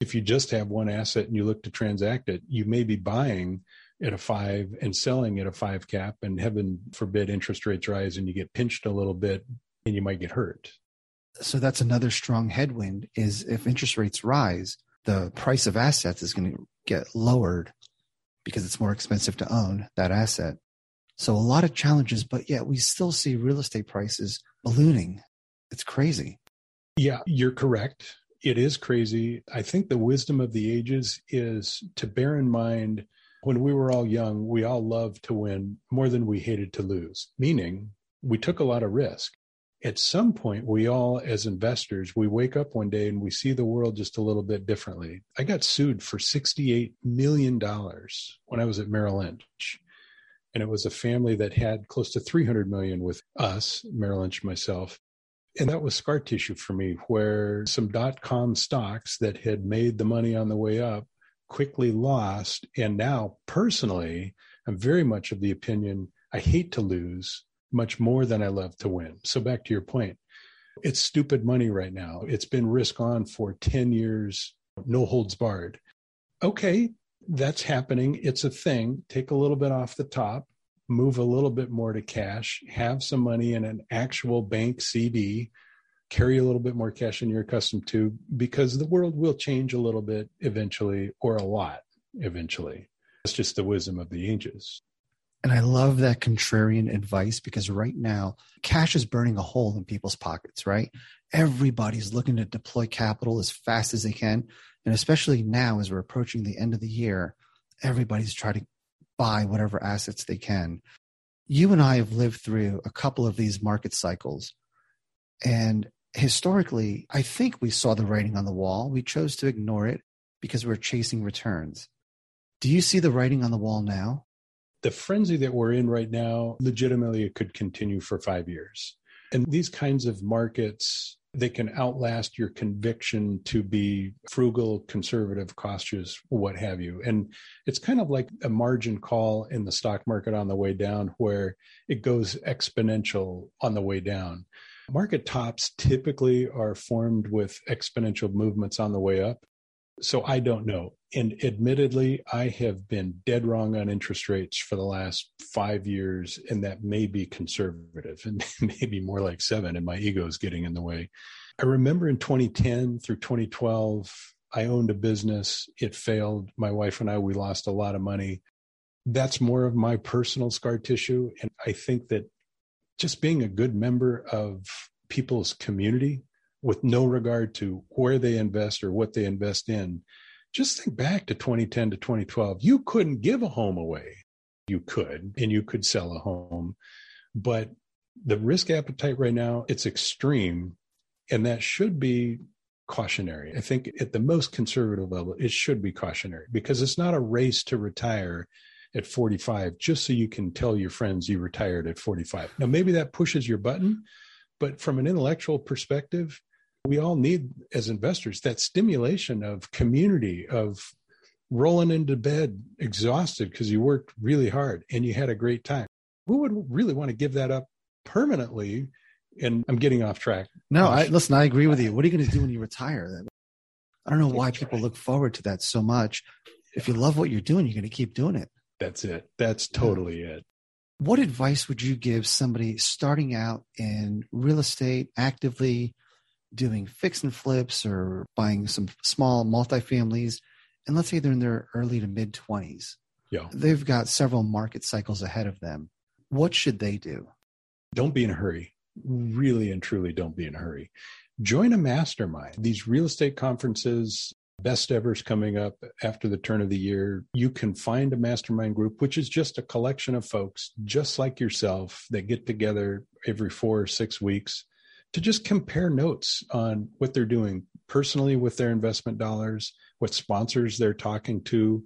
If 0.01 0.15
you 0.15 0.21
just 0.21 0.51
have 0.53 0.69
one 0.69 0.89
asset 0.89 1.27
and 1.27 1.37
you 1.37 1.45
look 1.45 1.63
to 1.65 1.71
transact 1.71 2.29
it, 2.29 2.43
you 2.49 2.65
may 2.65 2.85
be 2.85 2.97
buying 2.97 3.61
at 4.03 4.13
a 4.13 4.19
five 4.19 4.75
and 4.81 4.97
selling 4.97 5.39
at 5.39 5.47
a 5.47 5.53
five 5.53 5.87
cap, 5.87 6.17
and 6.23 6.41
heaven 6.41 6.81
forbid 6.93 7.29
interest 7.29 7.67
rates 7.67 7.87
rise 7.87 8.17
and 8.17 8.27
you 8.27 8.35
get 8.35 8.53
pinched 8.53 8.87
a 8.87 8.91
little 8.91 9.15
bit 9.15 9.45
and 9.85 9.95
you 9.95 10.03
might 10.03 10.21
get 10.21 10.33
hurt 10.33 10.73
so 11.41 11.59
that's 11.59 11.81
another 11.81 12.11
strong 12.11 12.49
headwind 12.51 13.09
is 13.15 13.43
if 13.45 13.67
interest 13.67 13.97
rates 13.97 14.25
rise 14.25 14.77
the 15.05 15.33
price 15.35 15.67
of 15.67 15.77
assets 15.77 16.23
is 16.23 16.33
going 16.33 16.53
to 16.53 16.67
get 16.87 17.15
lowered 17.15 17.73
because 18.45 18.65
it's 18.65 18.81
more 18.81 18.93
expensive 18.93 19.37
to 19.37 19.53
own 19.53 19.89
that 19.97 20.11
asset. 20.11 20.57
So 21.17 21.35
a 21.35 21.37
lot 21.37 21.65
of 21.65 21.75
challenges 21.75 22.25
but 22.25 22.49
yet 22.49 22.67
we 22.67 22.77
still 22.77 23.13
see 23.13 23.37
real 23.37 23.61
estate 23.61 23.87
prices 23.87 24.43
ballooning. 24.65 25.23
It's 25.71 25.85
crazy. 25.85 26.39
Yeah 26.97 27.21
you're 27.27 27.53
correct. 27.53 28.17
It 28.43 28.59
is 28.59 28.77
crazy. 28.77 29.43
I 29.53 29.63
think 29.63 29.89
the 29.89 29.99
wisdom 29.99 30.41
of 30.41 30.53
the 30.53 30.73
ages 30.73 31.21
is 31.29 31.83
to 31.97 32.07
bear 32.07 32.37
in 32.37 32.49
mind 32.49 33.07
when 33.45 33.61
we 33.61 33.73
were 33.73 33.91
all 33.91 34.07
young 34.07 34.47
we 34.47 34.65
all 34.65 34.87
loved 34.87 35.25
to 35.25 35.35
win 35.35 35.79
more 35.91 36.09
than 36.09 36.27
we 36.27 36.39
hated 36.39 36.73
to 36.75 36.83
lose 36.83 37.29
meaning 37.39 37.91
we 38.23 38.39
took 38.39 38.61
a 38.61 38.65
lot 38.65 38.85
of 38.85 38.93
risk 38.93 39.33
at 39.85 39.99
some 39.99 40.33
point 40.33 40.67
we 40.67 40.89
all 40.89 41.21
as 41.25 41.47
investors 41.47 42.15
we 42.15 42.27
wake 42.27 42.57
up 42.57 42.75
one 42.75 42.91
day 42.91 43.09
and 43.09 43.21
we 43.21 43.31
see 43.31 43.53
the 43.53 43.65
world 43.65 43.97
just 43.97 44.17
a 44.17 44.23
little 44.23 44.43
bit 44.43 44.67
differently. 44.67 45.23
I 45.39 45.45
got 45.45 45.65
sued 45.65 46.03
for 46.03 46.19
68 46.19 46.95
million 47.03 47.59
dollars 47.59 48.39
when 48.47 48.61
i 48.61 48.65
was 48.65 48.79
at 48.79 48.89
merrill 48.89 49.19
lynch. 49.19 49.81
And 50.55 50.63
it 50.63 50.69
was 50.69 50.85
a 50.85 50.91
family 50.91 51.35
that 51.37 51.55
had 51.55 51.89
close 51.89 52.13
to 52.13 52.21
300 52.21 52.71
million 52.71 53.01
with 53.01 53.23
us 53.39 53.85
merrill 53.93 54.21
lynch 54.21 54.45
myself. 54.45 54.99
And 55.59 55.69
that 55.69 55.83
was 55.83 55.95
scar 55.95 56.21
tissue 56.21 56.55
for 56.55 56.73
me 56.73 56.97
where 57.09 57.67
some 57.67 57.89
dot 57.89 58.21
com 58.21 58.55
stocks 58.55 59.19
that 59.19 59.39
had 59.39 59.65
made 59.65 59.99
the 59.99 60.05
money 60.05 60.37
on 60.37 60.49
the 60.49 60.57
way 60.57 60.81
up 60.81 61.07
quickly 61.49 61.93
lost. 61.93 62.67
And 62.77 62.97
now 62.97 63.37
personally 63.47 64.35
i'm 64.67 64.79
very 64.79 65.03
much 65.03 65.33
of 65.33 65.41
the 65.41 65.51
opinion 65.51 66.09
i 66.33 66.39
hate 66.39 66.73
to 66.73 66.81
lose 66.81 67.45
much 67.73 67.99
more 67.99 68.25
than 68.27 68.43
I 68.43 68.49
love 68.49 68.77
to 68.79 68.89
win. 68.89 69.19
So 69.25 69.41
back 69.41 69.65
to 69.65 69.75
your 69.75 69.83
point, 69.83 70.19
it's 70.83 71.01
stupid 71.01 71.45
money 71.45 71.71
right 71.71 71.93
now. 71.93 72.23
It's 72.27 72.45
been 72.45 72.67
risk 72.67 73.01
on 73.01 73.25
for 73.25 73.55
10 73.55 73.93
years, 73.93 74.55
no 74.87 75.07
holds 75.07 75.35
barred. 75.35 75.81
Okay, 76.43 76.91
that's 77.29 77.63
happening. 77.63 78.19
It's 78.23 78.45
a 78.45 78.51
thing. 78.51 79.05
Take 79.09 79.31
a 79.31 79.37
little 79.37 79.57
bit 79.57 79.73
off 79.73 79.97
the 79.97 80.05
top, 80.05 80.49
move 80.89 81.19
a 81.19 81.23
little 81.23 81.51
bit 81.51 81.71
more 81.71 81.93
to 81.93 82.03
cash, 82.03 82.63
have 82.69 83.03
some 83.03 83.21
money 83.21 83.55
in 83.55 83.65
an 83.65 83.83
actual 83.91 84.43
bank 84.43 84.81
CD, 84.81 85.51
carry 86.11 86.39
a 86.39 86.45
little 86.45 86.61
bit 86.61 86.75
more 86.75 86.91
cash 86.91 87.21
than 87.21 87.31
you're 87.31 87.43
accustomed 87.43 87.87
to 87.87 88.13
because 88.37 88.77
the 88.77 88.87
world 88.87 89.17
will 89.17 89.35
change 89.35 89.73
a 89.73 89.81
little 89.81 90.03
bit 90.03 90.29
eventually 90.41 91.11
or 91.21 91.37
a 91.37 91.43
lot 91.43 91.81
eventually. 92.15 92.89
It's 93.25 93.33
just 93.33 93.57
the 93.57 93.65
wisdom 93.65 93.99
of 93.99 94.11
the 94.11 94.29
ages. 94.29 94.83
And 95.43 95.53
I 95.53 95.61
love 95.61 95.99
that 95.99 96.21
contrarian 96.21 96.93
advice 96.93 97.41
because 97.41 97.69
right 97.69 97.97
now, 97.97 98.37
cash 98.63 98.95
is 98.95 99.05
burning 99.05 99.37
a 99.37 99.43
hole 99.43 99.77
in 99.77 99.85
people's 99.85 100.15
pockets, 100.15 100.67
right? 100.67 100.91
Everybody's 101.33 102.15
looking 102.15 102.37
to 102.37 102.45
deploy 102.45 102.87
capital 102.87 103.41
as 103.41 103.51
fast 103.51 103.93
as 103.93 104.05
they 104.05 104.13
can. 104.13 104.45
And 104.85 104.95
especially 104.95 105.43
now, 105.43 105.81
as 105.81 105.91
we're 105.91 105.99
approaching 105.99 106.43
the 106.43 106.59
end 106.59 106.75
of 106.75 106.81
the 106.81 106.89
year, 106.89 107.35
everybody's 107.83 108.35
trying 108.35 108.55
to 108.55 108.67
buy 109.19 109.45
whatever 109.45 109.83
assets 109.83 110.25
they 110.25 110.37
can. 110.37 110.81
You 111.49 111.73
and 111.73 111.83
I 111.83 111.97
have 111.97 112.13
lived 112.13 112.41
through 112.41 112.81
a 112.85 112.91
couple 112.91 113.27
of 113.27 113.37
these 113.37 113.63
market 113.63 113.95
cycles. 113.95 114.55
And 115.45 115.89
historically, 116.15 117.07
I 117.11 117.23
think 117.23 117.57
we 117.61 117.71
saw 117.71 117.95
the 117.95 118.07
writing 118.07 118.37
on 118.37 118.45
the 118.45 118.53
wall. 118.53 118.91
We 118.91 119.03
chose 119.03 119.35
to 119.37 119.49
ignore 119.49 119.89
it 119.89 120.03
because 120.41 120.65
we're 120.65 120.77
chasing 120.77 121.25
returns. 121.25 121.89
Do 122.61 122.69
you 122.69 122.81
see 122.81 123.01
the 123.01 123.11
writing 123.11 123.43
on 123.43 123.51
the 123.51 123.59
wall 123.59 123.83
now? 123.83 124.25
The 124.83 124.91
frenzy 124.91 125.37
that 125.37 125.55
we're 125.55 125.73
in 125.73 125.89
right 125.89 126.11
now 126.11 126.57
legitimately 126.61 127.25
it 127.25 127.35
could 127.35 127.55
continue 127.55 128.01
for 128.01 128.19
five 128.19 128.49
years. 128.49 128.97
And 129.33 129.47
these 129.51 129.69
kinds 129.69 130.07
of 130.07 130.23
markets 130.23 131.17
they 131.35 131.49
can 131.49 131.71
outlast 131.79 132.39
your 132.39 132.51
conviction 132.51 133.41
to 133.45 133.63
be 133.63 134.13
frugal 134.31 134.81
conservative 134.81 135.57
cautious 135.57 136.21
what 136.29 136.57
have 136.57 136.81
you. 136.81 137.01
And 137.07 137.33
it's 137.67 137.79
kind 137.79 138.01
of 138.01 138.11
like 138.11 138.29
a 138.43 138.51
margin 138.51 139.01
call 139.01 139.45
in 139.45 139.65
the 139.65 139.73
stock 139.73 140.03
market 140.07 140.35
on 140.35 140.49
the 140.49 140.57
way 140.57 140.75
down 140.75 141.15
where 141.17 141.57
it 141.89 142.03
goes 142.03 142.37
exponential 142.47 143.49
on 143.63 143.73
the 143.73 143.81
way 143.81 144.01
down. 144.01 144.45
Market 144.91 145.25
tops 145.25 145.71
typically 145.79 146.49
are 146.49 146.75
formed 146.75 147.29
with 147.29 147.59
exponential 147.67 148.33
movements 148.33 148.79
on 148.79 148.93
the 148.93 149.01
way 149.01 149.23
up. 149.23 149.39
So 150.01 150.25
I 150.25 150.41
don't 150.41 150.67
know. 150.67 150.95
And 151.15 151.37
admittedly, 151.45 152.23
I 152.33 152.49
have 152.49 152.89
been 152.89 153.21
dead 153.27 153.47
wrong 153.47 153.77
on 153.77 153.91
interest 153.91 154.29
rates 154.29 154.59
for 154.59 154.77
the 154.77 154.83
last 154.83 155.31
five 155.53 155.87
years, 155.87 156.39
and 156.49 156.65
that 156.65 156.83
may 156.83 157.07
be 157.07 157.27
conservative 157.27 158.23
and 158.25 158.45
maybe 158.61 159.01
more 159.01 159.21
like 159.21 159.43
seven, 159.43 159.77
and 159.77 159.85
my 159.85 159.99
ego 159.99 160.27
is 160.27 160.39
getting 160.39 160.65
in 160.65 160.75
the 160.75 160.83
way. 160.83 161.11
I 161.61 161.67
remember 161.67 162.09
in 162.09 162.17
2010 162.17 163.01
through 163.01 163.17
2012, 163.17 164.11
I 164.55 164.65
owned 164.65 164.91
a 164.91 164.95
business. 164.95 165.69
It 165.81 165.95
failed. 165.95 166.51
My 166.57 166.71
wife 166.71 167.01
and 167.01 167.11
I, 167.11 167.19
we 167.19 167.35
lost 167.35 167.67
a 167.67 167.73
lot 167.73 167.95
of 167.95 168.01
money. 168.01 168.43
That's 169.05 169.41
more 169.41 169.65
of 169.65 169.75
my 169.75 169.97
personal 169.97 170.51
scar 170.51 170.79
tissue. 170.79 171.31
And 171.43 171.51
I 171.67 171.73
think 171.73 172.09
that 172.09 172.31
just 172.99 173.21
being 173.21 173.43
a 173.43 173.49
good 173.49 173.75
member 173.75 174.25
of 174.31 174.65
people's 175.09 175.53
community 175.55 176.23
with 176.63 176.83
no 176.85 177.05
regard 177.05 177.55
to 177.57 177.83
where 177.91 178.19
they 178.19 178.39
invest 178.39 178.85
or 178.85 178.93
what 178.93 179.13
they 179.13 179.25
invest 179.25 179.69
in. 179.69 180.03
Just 180.53 180.83
think 180.83 180.97
back 180.97 181.27
to 181.27 181.35
2010 181.35 181.91
to 181.91 181.97
2012. 181.97 182.59
You 182.61 182.81
couldn't 182.81 183.21
give 183.21 183.43
a 183.43 183.49
home 183.49 183.77
away. 183.77 184.19
You 184.69 184.81
could, 184.81 185.35
and 185.37 185.51
you 185.51 185.63
could 185.63 185.85
sell 185.85 186.15
a 186.15 186.21
home. 186.21 186.77
But 187.35 187.71
the 188.25 188.39
risk 188.39 188.71
appetite 188.71 189.19
right 189.19 189.35
now, 189.35 189.65
it's 189.69 189.87
extreme. 189.87 190.77
And 191.31 191.47
that 191.47 191.63
should 191.63 191.99
be 191.99 192.39
cautionary. 192.87 193.57
I 193.57 193.61
think 193.61 193.91
at 194.01 194.13
the 194.13 194.21
most 194.21 194.53
conservative 194.53 195.11
level, 195.11 195.35
it 195.39 195.51
should 195.51 195.83
be 195.83 195.93
cautionary 195.93 196.47
because 196.53 196.83
it's 196.83 196.99
not 196.99 197.15
a 197.15 197.21
race 197.21 197.65
to 197.65 197.79
retire 197.79 198.47
at 198.95 199.07
45 199.07 199.79
just 199.79 200.05
so 200.05 200.13
you 200.13 200.29
can 200.29 200.53
tell 200.53 200.77
your 200.77 200.91
friends 200.91 201.29
you 201.29 201.39
retired 201.39 201.87
at 201.87 201.99
45. 201.99 202.53
Now, 202.59 202.67
maybe 202.67 202.93
that 202.93 203.15
pushes 203.15 203.49
your 203.49 203.59
button, 203.59 204.05
but 204.61 204.81
from 204.81 204.99
an 204.99 205.07
intellectual 205.07 205.59
perspective, 205.59 206.41
we 206.87 206.99
all 206.99 207.17
need 207.17 207.51
as 207.73 207.89
investors 207.89 208.41
that 208.41 208.61
stimulation 208.61 209.43
of 209.43 209.71
community 209.71 210.47
of 210.49 210.93
rolling 211.51 211.91
into 211.91 212.17
bed 212.17 212.63
exhausted 212.79 213.51
because 213.51 213.71
you 213.71 213.81
worked 213.81 214.13
really 214.21 214.49
hard 214.49 214.85
and 214.91 215.05
you 215.05 215.15
had 215.15 215.29
a 215.29 215.35
great 215.35 215.65
time. 215.65 215.87
Who 216.27 216.39
would 216.39 216.53
really 216.69 216.95
want 216.95 217.11
to 217.11 217.17
give 217.17 217.35
that 217.35 217.51
up 217.51 217.67
permanently 218.05 218.89
and 219.41 219.65
i'm 219.69 219.77
getting 219.77 220.03
off 220.03 220.19
track. 220.19 220.49
No 220.71 220.89
i 220.89 221.07
listen 221.07 221.35
i 221.35 221.45
agree 221.45 221.67
with 221.67 221.81
you. 221.81 221.93
What 221.93 222.05
are 222.05 222.09
you 222.09 222.17
going 222.17 222.29
to 222.29 222.31
do 222.31 222.41
when 222.41 222.51
you 222.51 222.59
retire? 222.59 223.23
I 224.05 224.11
don't 224.11 224.19
know 224.19 224.29
why 224.29 224.51
people 224.51 224.81
look 224.81 224.97
forward 224.97 225.35
to 225.35 225.43
that 225.43 225.63
so 225.63 225.83
much. 225.83 226.25
If 226.75 226.89
you 226.89 226.95
love 226.95 227.17
what 227.17 227.31
you're 227.31 227.41
doing 227.41 227.67
you're 227.67 227.75
going 227.75 227.89
to 227.89 227.95
keep 227.95 228.15
doing 228.15 228.35
it. 228.35 228.49
That's 228.81 229.05
it. 229.05 229.29
That's 229.39 229.69
totally 229.69 230.23
it. 230.23 230.43
What 230.99 231.21
advice 231.21 231.69
would 231.69 231.83
you 231.83 231.95
give 231.95 232.27
somebody 232.27 232.79
starting 232.79 233.35
out 233.35 233.65
in 233.79 234.25
real 234.33 234.59
estate 234.59 235.11
actively 235.17 235.95
doing 236.55 236.87
fix 236.87 237.23
and 237.23 237.35
flips 237.35 237.87
or 237.87 238.27
buying 238.37 238.67
some 238.67 238.89
small 239.03 239.45
multifamilies, 239.45 240.41
and 240.87 240.97
let's 240.97 241.09
say 241.09 241.19
they're 241.19 241.33
in 241.33 241.39
their 241.39 241.69
early 241.75 242.01
to 242.01 242.07
mid 242.07 242.33
20s. 242.33 242.97
Yeah. 243.31 243.49
They've 243.53 243.85
got 243.85 244.09
several 244.09 244.43
market 244.43 244.85
cycles 244.85 245.23
ahead 245.23 245.47
of 245.47 245.59
them. 245.61 245.91
What 246.29 246.55
should 246.55 246.79
they 246.79 246.99
do? 246.99 247.29
Don't 247.95 248.15
be 248.15 248.25
in 248.25 248.31
a 248.31 248.35
hurry. 248.35 248.75
Really 249.05 249.71
and 249.71 249.83
truly 249.83 250.13
don't 250.13 250.37
be 250.37 250.47
in 250.47 250.55
a 250.55 250.59
hurry. 250.59 250.91
Join 251.41 251.73
a 251.73 251.79
mastermind. 251.79 252.57
These 252.59 252.87
real 252.87 253.07
estate 253.07 253.37
conferences, 253.37 254.35
best 254.61 254.93
ever's 254.93 255.23
coming 255.23 255.57
up 255.57 255.77
after 256.03 256.29
the 256.29 256.37
turn 256.37 256.61
of 256.61 256.69
the 256.69 256.79
year. 256.79 257.25
You 257.33 257.51
can 257.51 257.75
find 257.75 258.13
a 258.13 258.17
mastermind 258.17 258.77
group, 258.77 259.01
which 259.01 259.17
is 259.17 259.29
just 259.29 259.59
a 259.59 259.63
collection 259.63 260.15
of 260.15 260.27
folks 260.27 260.73
just 260.85 261.19
like 261.19 261.41
yourself 261.41 262.07
that 262.11 262.29
get 262.29 262.47
together 262.47 263.05
every 263.27 263.51
four 263.51 263.81
or 263.81 263.87
six 263.87 264.21
weeks 264.21 264.65
to 265.13 265.21
just 265.21 265.45
compare 265.45 265.91
notes 265.91 266.43
on 266.51 266.89
what 266.99 267.15
they're 267.15 267.25
doing 267.25 267.67
personally 267.87 268.37
with 268.37 268.57
their 268.57 268.71
investment 268.71 269.19
dollars, 269.19 269.75
what 269.99 270.15
sponsors 270.15 270.79
they're 270.79 270.95
talking 270.95 271.43
to. 271.45 271.85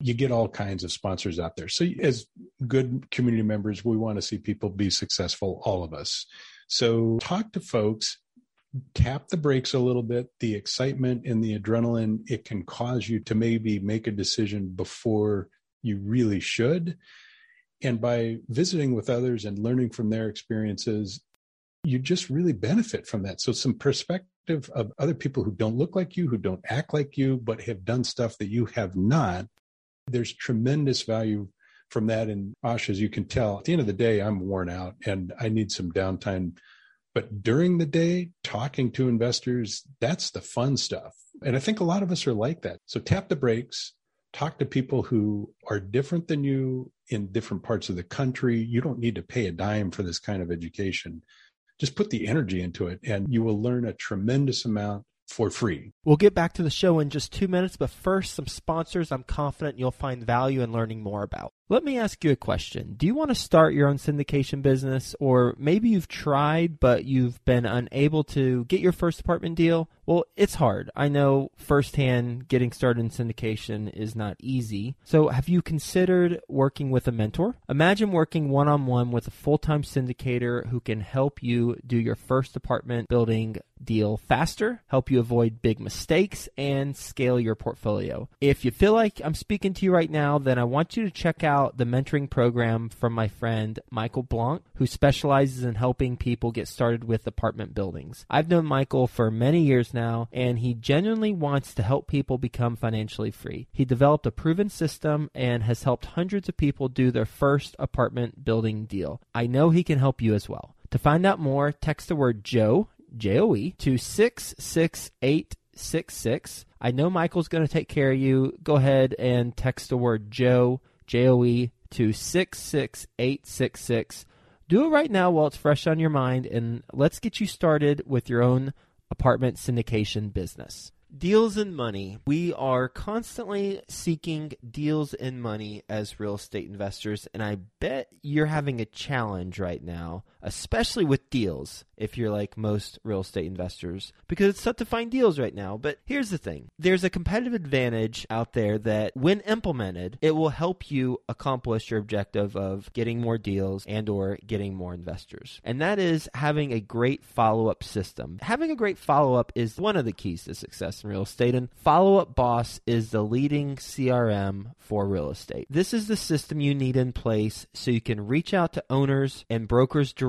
You 0.00 0.14
get 0.14 0.30
all 0.30 0.48
kinds 0.48 0.84
of 0.84 0.92
sponsors 0.92 1.40
out 1.40 1.56
there. 1.56 1.68
So, 1.68 1.84
as 2.00 2.26
good 2.66 3.10
community 3.10 3.42
members, 3.42 3.84
we 3.84 3.96
want 3.96 4.16
to 4.16 4.22
see 4.22 4.38
people 4.38 4.70
be 4.70 4.90
successful, 4.90 5.60
all 5.64 5.82
of 5.82 5.92
us. 5.92 6.26
So, 6.68 7.18
talk 7.20 7.52
to 7.52 7.60
folks, 7.60 8.18
tap 8.94 9.28
the 9.28 9.36
brakes 9.36 9.74
a 9.74 9.78
little 9.78 10.04
bit. 10.04 10.28
The 10.38 10.54
excitement 10.54 11.26
and 11.26 11.42
the 11.42 11.58
adrenaline, 11.58 12.20
it 12.30 12.44
can 12.44 12.62
cause 12.64 13.08
you 13.08 13.18
to 13.20 13.34
maybe 13.34 13.80
make 13.80 14.06
a 14.06 14.12
decision 14.12 14.68
before 14.68 15.48
you 15.82 15.98
really 15.98 16.40
should. 16.40 16.96
And 17.82 18.00
by 18.00 18.38
visiting 18.48 18.94
with 18.94 19.08
others 19.10 19.44
and 19.44 19.58
learning 19.58 19.90
from 19.90 20.10
their 20.10 20.28
experiences, 20.28 21.20
you 21.84 21.98
just 21.98 22.30
really 22.30 22.52
benefit 22.52 23.06
from 23.06 23.22
that. 23.22 23.40
So 23.40 23.52
some 23.52 23.74
perspective 23.74 24.70
of 24.74 24.92
other 24.98 25.14
people 25.14 25.44
who 25.44 25.52
don't 25.52 25.76
look 25.76 25.94
like 25.94 26.16
you, 26.16 26.28
who 26.28 26.38
don't 26.38 26.64
act 26.68 26.92
like 26.92 27.16
you, 27.16 27.36
but 27.36 27.62
have 27.62 27.84
done 27.84 28.04
stuff 28.04 28.38
that 28.38 28.48
you 28.48 28.66
have 28.66 28.96
not. 28.96 29.46
There's 30.06 30.32
tremendous 30.32 31.02
value 31.02 31.48
from 31.90 32.06
that. 32.08 32.28
And 32.28 32.54
Ash, 32.64 32.90
as 32.90 33.00
you 33.00 33.08
can 33.08 33.24
tell, 33.24 33.58
at 33.58 33.64
the 33.64 33.72
end 33.72 33.80
of 33.80 33.86
the 33.86 33.92
day, 33.92 34.20
I'm 34.20 34.40
worn 34.40 34.68
out 34.68 34.94
and 35.06 35.32
I 35.38 35.48
need 35.48 35.70
some 35.70 35.92
downtime. 35.92 36.56
But 37.14 37.42
during 37.42 37.78
the 37.78 37.86
day, 37.86 38.30
talking 38.44 38.90
to 38.92 39.08
investors, 39.08 39.82
that's 40.00 40.30
the 40.30 40.40
fun 40.40 40.76
stuff. 40.76 41.14
And 41.42 41.56
I 41.56 41.58
think 41.58 41.80
a 41.80 41.84
lot 41.84 42.02
of 42.02 42.10
us 42.10 42.26
are 42.26 42.34
like 42.34 42.62
that. 42.62 42.80
So 42.86 43.00
tap 43.00 43.28
the 43.28 43.36
brakes, 43.36 43.94
talk 44.32 44.58
to 44.58 44.66
people 44.66 45.02
who 45.02 45.52
are 45.68 45.80
different 45.80 46.28
than 46.28 46.44
you 46.44 46.90
in 47.08 47.32
different 47.32 47.62
parts 47.62 47.88
of 47.88 47.96
the 47.96 48.02
country. 48.02 48.58
You 48.58 48.80
don't 48.80 48.98
need 48.98 49.14
to 49.14 49.22
pay 49.22 49.46
a 49.46 49.52
dime 49.52 49.90
for 49.90 50.02
this 50.02 50.18
kind 50.18 50.42
of 50.42 50.50
education 50.50 51.22
just 51.78 51.94
put 51.94 52.10
the 52.10 52.26
energy 52.26 52.60
into 52.60 52.88
it 52.88 53.00
and 53.02 53.26
you 53.32 53.42
will 53.42 53.60
learn 53.60 53.84
a 53.84 53.92
tremendous 53.92 54.64
amount 54.64 55.04
for 55.28 55.50
free. 55.50 55.92
We'll 56.04 56.16
get 56.16 56.34
back 56.34 56.54
to 56.54 56.62
the 56.62 56.70
show 56.70 56.98
in 56.98 57.10
just 57.10 57.32
two 57.32 57.48
minutes, 57.48 57.76
but 57.76 57.90
first, 57.90 58.34
some 58.34 58.46
sponsors 58.46 59.12
I'm 59.12 59.24
confident 59.24 59.78
you'll 59.78 59.90
find 59.90 60.24
value 60.24 60.62
in 60.62 60.72
learning 60.72 61.02
more 61.02 61.22
about. 61.22 61.52
Let 61.70 61.84
me 61.84 61.98
ask 61.98 62.24
you 62.24 62.30
a 62.30 62.36
question. 62.36 62.94
Do 62.96 63.04
you 63.04 63.14
want 63.14 63.28
to 63.28 63.34
start 63.34 63.74
your 63.74 63.88
own 63.88 63.98
syndication 63.98 64.62
business, 64.62 65.14
or 65.20 65.54
maybe 65.58 65.90
you've 65.90 66.08
tried 66.08 66.80
but 66.80 67.04
you've 67.04 67.44
been 67.44 67.66
unable 67.66 68.24
to 68.24 68.64
get 68.64 68.80
your 68.80 68.92
first 68.92 69.20
apartment 69.20 69.56
deal? 69.56 69.90
Well, 70.06 70.24
it's 70.34 70.54
hard. 70.54 70.90
I 70.96 71.08
know 71.08 71.50
firsthand 71.56 72.48
getting 72.48 72.72
started 72.72 73.00
in 73.00 73.10
syndication 73.10 73.94
is 73.94 74.16
not 74.16 74.38
easy. 74.40 74.96
So, 75.04 75.28
have 75.28 75.50
you 75.50 75.60
considered 75.60 76.40
working 76.48 76.90
with 76.90 77.06
a 77.06 77.12
mentor? 77.12 77.56
Imagine 77.68 78.12
working 78.12 78.48
one 78.48 78.68
on 78.68 78.86
one 78.86 79.10
with 79.10 79.26
a 79.26 79.30
full 79.30 79.58
time 79.58 79.82
syndicator 79.82 80.66
who 80.68 80.80
can 80.80 81.02
help 81.02 81.42
you 81.42 81.76
do 81.86 81.98
your 81.98 82.14
first 82.14 82.56
apartment 82.56 83.10
building 83.10 83.58
deal 83.84 84.16
faster, 84.16 84.82
help 84.86 85.10
you 85.10 85.20
avoid 85.20 85.62
big 85.62 85.78
mistakes, 85.78 86.48
and 86.56 86.96
scale 86.96 87.38
your 87.38 87.54
portfolio. 87.54 88.28
If 88.40 88.64
you 88.64 88.70
feel 88.70 88.94
like 88.94 89.20
I'm 89.22 89.34
speaking 89.34 89.74
to 89.74 89.84
you 89.84 89.92
right 89.92 90.10
now, 90.10 90.38
then 90.38 90.58
I 90.58 90.64
want 90.64 90.96
you 90.96 91.04
to 91.04 91.10
check 91.10 91.44
out 91.44 91.57
the 91.74 91.84
mentoring 91.84 92.30
program 92.30 92.88
from 92.88 93.12
my 93.12 93.28
friend 93.28 93.78
Michael 93.90 94.22
Blanc, 94.22 94.62
who 94.76 94.86
specializes 94.86 95.64
in 95.64 95.74
helping 95.74 96.16
people 96.16 96.52
get 96.52 96.68
started 96.68 97.04
with 97.04 97.26
apartment 97.26 97.74
buildings. 97.74 98.24
I've 98.30 98.48
known 98.48 98.64
Michael 98.64 99.06
for 99.06 99.30
many 99.30 99.62
years 99.62 99.92
now, 99.92 100.28
and 100.32 100.58
he 100.58 100.74
genuinely 100.74 101.32
wants 101.32 101.74
to 101.74 101.82
help 101.82 102.06
people 102.06 102.38
become 102.38 102.76
financially 102.76 103.30
free. 103.30 103.68
He 103.72 103.84
developed 103.84 104.26
a 104.26 104.30
proven 104.30 104.68
system 104.68 105.30
and 105.34 105.62
has 105.64 105.82
helped 105.82 106.06
hundreds 106.06 106.48
of 106.48 106.56
people 106.56 106.88
do 106.88 107.10
their 107.10 107.26
first 107.26 107.74
apartment 107.78 108.44
building 108.44 108.84
deal. 108.84 109.20
I 109.34 109.46
know 109.46 109.70
he 109.70 109.82
can 109.82 109.98
help 109.98 110.22
you 110.22 110.34
as 110.34 110.48
well. 110.48 110.74
To 110.90 110.98
find 110.98 111.26
out 111.26 111.38
more, 111.38 111.72
text 111.72 112.08
the 112.08 112.16
word 112.16 112.44
Joe, 112.44 112.88
J 113.16 113.40
O 113.40 113.54
E, 113.54 113.74
to 113.78 113.98
66866. 113.98 116.64
I 116.80 116.92
know 116.92 117.10
Michael's 117.10 117.48
going 117.48 117.66
to 117.66 117.72
take 117.72 117.88
care 117.88 118.12
of 118.12 118.18
you. 118.18 118.56
Go 118.62 118.76
ahead 118.76 119.14
and 119.18 119.56
text 119.56 119.88
the 119.88 119.96
word 119.96 120.30
Joe, 120.30 120.80
J 121.08 121.26
O 121.26 121.44
E, 121.44 121.72
to 121.90 122.12
66866. 122.12 124.26
Do 124.68 124.84
it 124.84 124.90
right 124.90 125.10
now 125.10 125.30
while 125.30 125.46
it's 125.46 125.56
fresh 125.56 125.86
on 125.86 125.98
your 125.98 126.10
mind, 126.10 126.44
and 126.44 126.82
let's 126.92 127.18
get 127.18 127.40
you 127.40 127.46
started 127.46 128.02
with 128.06 128.28
your 128.28 128.42
own 128.42 128.74
apartment 129.10 129.56
syndication 129.56 130.30
business. 130.32 130.92
Deals 131.16 131.56
and 131.56 131.74
money. 131.74 132.18
We 132.26 132.52
are 132.52 132.86
constantly 132.86 133.80
seeking 133.88 134.52
deals 134.70 135.14
and 135.14 135.40
money 135.40 135.84
as 135.88 136.20
real 136.20 136.34
estate 136.34 136.68
investors, 136.68 137.26
and 137.32 137.42
I 137.42 137.56
bet 137.80 138.08
you're 138.20 138.44
having 138.44 138.78
a 138.78 138.84
challenge 138.84 139.58
right 139.58 139.82
now, 139.82 140.24
especially 140.42 141.04
with 141.04 141.30
deals 141.30 141.84
if 141.96 142.16
you're 142.16 142.30
like 142.30 142.56
most 142.56 142.98
real 143.02 143.20
estate 143.20 143.46
investors 143.46 144.12
because 144.28 144.48
it's 144.48 144.62
tough 144.62 144.76
to 144.76 144.84
find 144.84 145.10
deals 145.10 145.38
right 145.38 145.54
now. 145.54 145.76
But 145.76 145.98
here's 146.06 146.30
the 146.30 146.38
thing 146.38 146.70
there's 146.78 147.04
a 147.04 147.10
competitive 147.10 147.54
advantage 147.54 148.26
out 148.30 148.52
there 148.52 148.78
that 148.78 149.12
when 149.16 149.40
implemented, 149.40 150.18
it 150.22 150.30
will 150.32 150.50
help 150.50 150.90
you 150.90 151.20
accomplish 151.28 151.90
your 151.90 152.00
objective 152.00 152.56
of 152.56 152.92
getting 152.92 153.20
more 153.20 153.38
deals 153.38 153.84
and 153.86 154.08
or 154.08 154.38
getting 154.46 154.74
more 154.74 154.94
investors. 154.94 155.60
And 155.64 155.80
that 155.80 155.98
is 155.98 156.28
having 156.34 156.72
a 156.72 156.80
great 156.80 157.24
follow-up 157.24 157.82
system. 157.82 158.38
Having 158.42 158.70
a 158.70 158.76
great 158.76 158.98
follow-up 158.98 159.52
is 159.54 159.76
one 159.76 159.96
of 159.96 160.04
the 160.04 160.12
keys 160.12 160.44
to 160.44 160.54
success 160.54 161.02
in 161.02 161.10
real 161.10 161.22
estate. 161.22 161.54
And 161.54 161.68
Follow 161.74 162.16
Up 162.16 162.34
Boss 162.34 162.80
is 162.86 163.10
the 163.10 163.22
leading 163.22 163.76
CRM 163.76 164.72
for 164.78 165.06
real 165.06 165.30
estate. 165.30 165.66
This 165.68 165.92
is 165.92 166.06
the 166.06 166.16
system 166.16 166.60
you 166.60 166.74
need 166.74 166.96
in 166.96 167.12
place 167.12 167.66
so 167.74 167.90
you 167.90 168.00
can 168.00 168.26
reach 168.26 168.54
out 168.54 168.72
to 168.74 168.84
owners 168.88 169.44
and 169.50 169.66
brokers 169.66 170.12
directly 170.12 170.27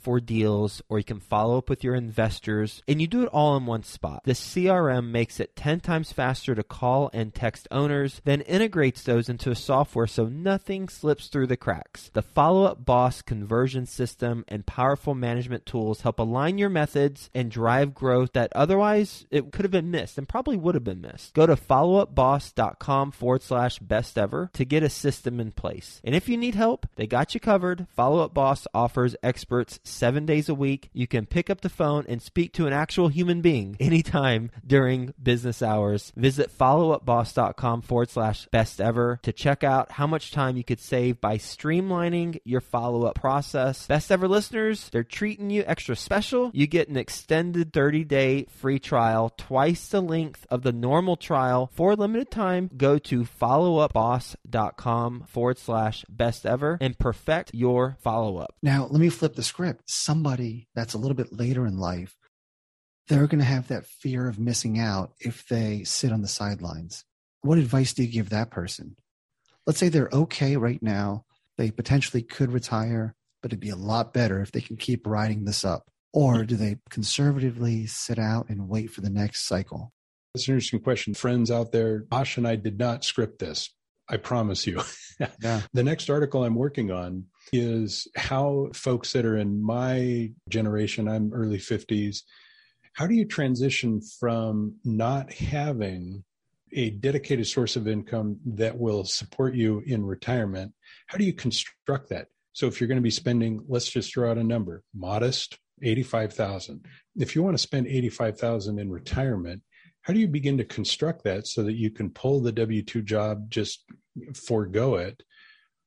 for 0.00 0.20
deals, 0.20 0.82
or 0.88 0.98
you 0.98 1.04
can 1.04 1.20
follow 1.20 1.58
up 1.58 1.68
with 1.68 1.84
your 1.84 1.94
investors, 1.94 2.82
and 2.88 3.00
you 3.00 3.06
do 3.06 3.22
it 3.22 3.28
all 3.32 3.56
in 3.56 3.66
one 3.66 3.82
spot. 3.82 4.22
The 4.24 4.32
CRM 4.32 5.10
makes 5.10 5.40
it 5.40 5.56
10 5.56 5.80
times 5.80 6.12
faster 6.12 6.54
to 6.54 6.62
call 6.62 7.10
and 7.12 7.34
text 7.34 7.68
owners, 7.70 8.20
then 8.24 8.40
integrates 8.42 9.02
those 9.02 9.28
into 9.28 9.50
a 9.50 9.54
software 9.54 10.06
so 10.06 10.26
nothing 10.26 10.88
slips 10.88 11.28
through 11.28 11.46
the 11.46 11.56
cracks. 11.56 12.10
The 12.12 12.22
Follow 12.22 12.64
Up 12.64 12.84
Boss 12.84 13.22
conversion 13.22 13.86
system 13.86 14.44
and 14.48 14.66
powerful 14.66 15.14
management 15.14 15.66
tools 15.66 16.02
help 16.02 16.18
align 16.18 16.58
your 16.58 16.68
methods 16.68 17.30
and 17.34 17.50
drive 17.50 17.94
growth 17.94 18.32
that 18.32 18.52
otherwise 18.54 19.26
it 19.30 19.52
could 19.52 19.64
have 19.64 19.70
been 19.70 19.90
missed 19.90 20.18
and 20.18 20.28
probably 20.28 20.56
would 20.56 20.74
have 20.74 20.84
been 20.84 21.00
missed. 21.00 21.34
Go 21.34 21.46
to 21.46 21.56
followupboss.com 21.56 23.12
forward 23.12 23.42
slash 23.42 23.78
best 23.78 24.18
ever 24.18 24.50
to 24.54 24.64
get 24.64 24.82
a 24.82 24.90
system 24.90 25.40
in 25.40 25.52
place. 25.52 26.00
And 26.04 26.14
if 26.14 26.28
you 26.28 26.36
need 26.36 26.54
help, 26.54 26.86
they 26.96 27.06
got 27.06 27.34
you 27.34 27.40
covered. 27.40 27.86
Follow 27.94 28.24
Up 28.24 28.34
Boss 28.34 28.66
offers 28.74 29.16
experts 29.28 29.78
seven 29.84 30.26
days 30.26 30.48
a 30.48 30.54
week. 30.54 30.90
You 30.92 31.06
can 31.06 31.26
pick 31.26 31.50
up 31.50 31.60
the 31.60 31.68
phone 31.68 32.04
and 32.08 32.20
speak 32.20 32.52
to 32.54 32.66
an 32.66 32.72
actual 32.72 33.08
human 33.08 33.40
being 33.40 33.76
anytime 33.80 34.50
during 34.66 35.14
business 35.22 35.62
hours. 35.62 36.12
Visit 36.16 36.56
followupboss.com 36.56 37.82
forward 37.82 38.10
slash 38.10 38.48
best 38.50 38.80
ever 38.80 39.20
to 39.22 39.32
check 39.32 39.62
out 39.62 39.92
how 39.92 40.06
much 40.06 40.32
time 40.32 40.56
you 40.56 40.64
could 40.64 40.80
save 40.80 41.20
by 41.20 41.36
streamlining 41.36 42.40
your 42.44 42.60
follow 42.60 43.04
up 43.04 43.14
process. 43.14 43.86
Best 43.86 44.10
ever 44.10 44.26
listeners, 44.26 44.88
they're 44.90 45.04
treating 45.04 45.50
you 45.50 45.62
extra 45.66 45.94
special. 45.94 46.50
You 46.54 46.66
get 46.66 46.88
an 46.88 46.96
extended 46.96 47.72
30 47.72 48.04
day 48.04 48.46
free 48.48 48.78
trial, 48.78 49.32
twice 49.36 49.88
the 49.88 50.00
length 50.00 50.46
of 50.50 50.62
the 50.62 50.72
normal 50.72 51.16
trial 51.16 51.70
for 51.74 51.92
a 51.92 51.94
limited 51.94 52.30
time. 52.30 52.70
Go 52.76 52.98
to 52.98 53.24
followupboss.com 53.24 55.24
forward 55.28 55.58
slash 55.58 56.04
best 56.08 56.46
ever 56.46 56.78
and 56.80 56.98
perfect 56.98 57.50
your 57.54 57.96
follow 58.00 58.38
up. 58.38 58.54
Now, 58.62 58.86
let 58.90 59.00
me 59.00 59.10
flip 59.18 59.34
the 59.34 59.42
script. 59.42 59.82
Somebody 59.86 60.68
that's 60.74 60.94
a 60.94 60.98
little 60.98 61.16
bit 61.16 61.32
later 61.32 61.66
in 61.66 61.78
life, 61.78 62.16
they're 63.08 63.26
going 63.26 63.38
to 63.38 63.44
have 63.44 63.68
that 63.68 63.86
fear 63.86 64.28
of 64.28 64.38
missing 64.38 64.78
out 64.78 65.12
if 65.20 65.46
they 65.48 65.84
sit 65.84 66.12
on 66.12 66.22
the 66.22 66.28
sidelines. 66.28 67.04
What 67.42 67.58
advice 67.58 67.92
do 67.92 68.02
you 68.02 68.10
give 68.10 68.30
that 68.30 68.50
person? 68.50 68.96
Let's 69.66 69.78
say 69.78 69.88
they're 69.88 70.10
okay 70.12 70.56
right 70.56 70.82
now. 70.82 71.24
They 71.56 71.70
potentially 71.70 72.22
could 72.22 72.52
retire, 72.52 73.14
but 73.42 73.50
it'd 73.50 73.60
be 73.60 73.70
a 73.70 73.76
lot 73.76 74.12
better 74.12 74.40
if 74.40 74.52
they 74.52 74.60
can 74.60 74.76
keep 74.76 75.06
riding 75.06 75.44
this 75.44 75.64
up. 75.64 75.90
Or 76.12 76.44
do 76.44 76.56
they 76.56 76.78
conservatively 76.90 77.86
sit 77.86 78.18
out 78.18 78.48
and 78.48 78.68
wait 78.68 78.90
for 78.90 79.00
the 79.00 79.10
next 79.10 79.46
cycle? 79.46 79.92
That's 80.34 80.48
an 80.48 80.54
interesting 80.54 80.80
question. 80.80 81.14
Friends 81.14 81.50
out 81.50 81.72
there, 81.72 82.04
Josh 82.12 82.36
and 82.36 82.46
I 82.46 82.56
did 82.56 82.78
not 82.78 83.04
script 83.04 83.38
this. 83.38 83.70
I 84.08 84.16
promise 84.16 84.66
you. 84.66 84.82
Yeah. 85.42 85.62
the 85.72 85.82
next 85.82 86.10
article 86.10 86.44
I'm 86.44 86.54
working 86.54 86.92
on 86.92 87.24
is 87.52 88.06
how 88.14 88.68
folks 88.72 89.12
that 89.14 89.24
are 89.24 89.36
in 89.36 89.60
my 89.60 90.30
generation, 90.48 91.08
I'm 91.08 91.32
early 91.34 91.58
50s, 91.58 92.22
how 92.92 93.08
do 93.08 93.14
you 93.14 93.24
transition 93.24 94.00
from 94.00 94.76
not 94.84 95.32
having 95.32 96.22
a 96.72 96.90
dedicated 96.90 97.48
source 97.48 97.74
of 97.74 97.88
income 97.88 98.38
that 98.46 98.78
will 98.78 99.04
support 99.04 99.54
you 99.54 99.82
in 99.86 100.06
retirement? 100.06 100.72
How 101.08 101.18
do 101.18 101.24
you 101.24 101.32
construct 101.32 102.10
that? 102.10 102.28
So 102.52 102.66
if 102.66 102.80
you're 102.80 102.88
going 102.88 102.98
to 102.98 103.02
be 103.02 103.10
spending, 103.10 103.64
let's 103.68 103.90
just 103.90 104.12
throw 104.12 104.30
out 104.30 104.38
a 104.38 104.44
number, 104.44 104.84
modest, 104.94 105.58
85,000. 105.82 106.84
If 107.16 107.34
you 107.34 107.42
want 107.42 107.54
to 107.54 107.62
spend 107.62 107.86
85,000 107.86 108.78
in 108.78 108.90
retirement, 108.90 109.62
how 110.02 110.12
do 110.12 110.20
you 110.20 110.28
begin 110.28 110.58
to 110.58 110.64
construct 110.64 111.24
that 111.24 111.46
so 111.46 111.62
that 111.62 111.74
you 111.74 111.90
can 111.90 112.10
pull 112.10 112.40
the 112.40 112.52
W 112.52 112.82
2 112.82 113.02
job, 113.02 113.50
just 113.50 113.84
forego 114.34 114.96
it? 114.96 115.22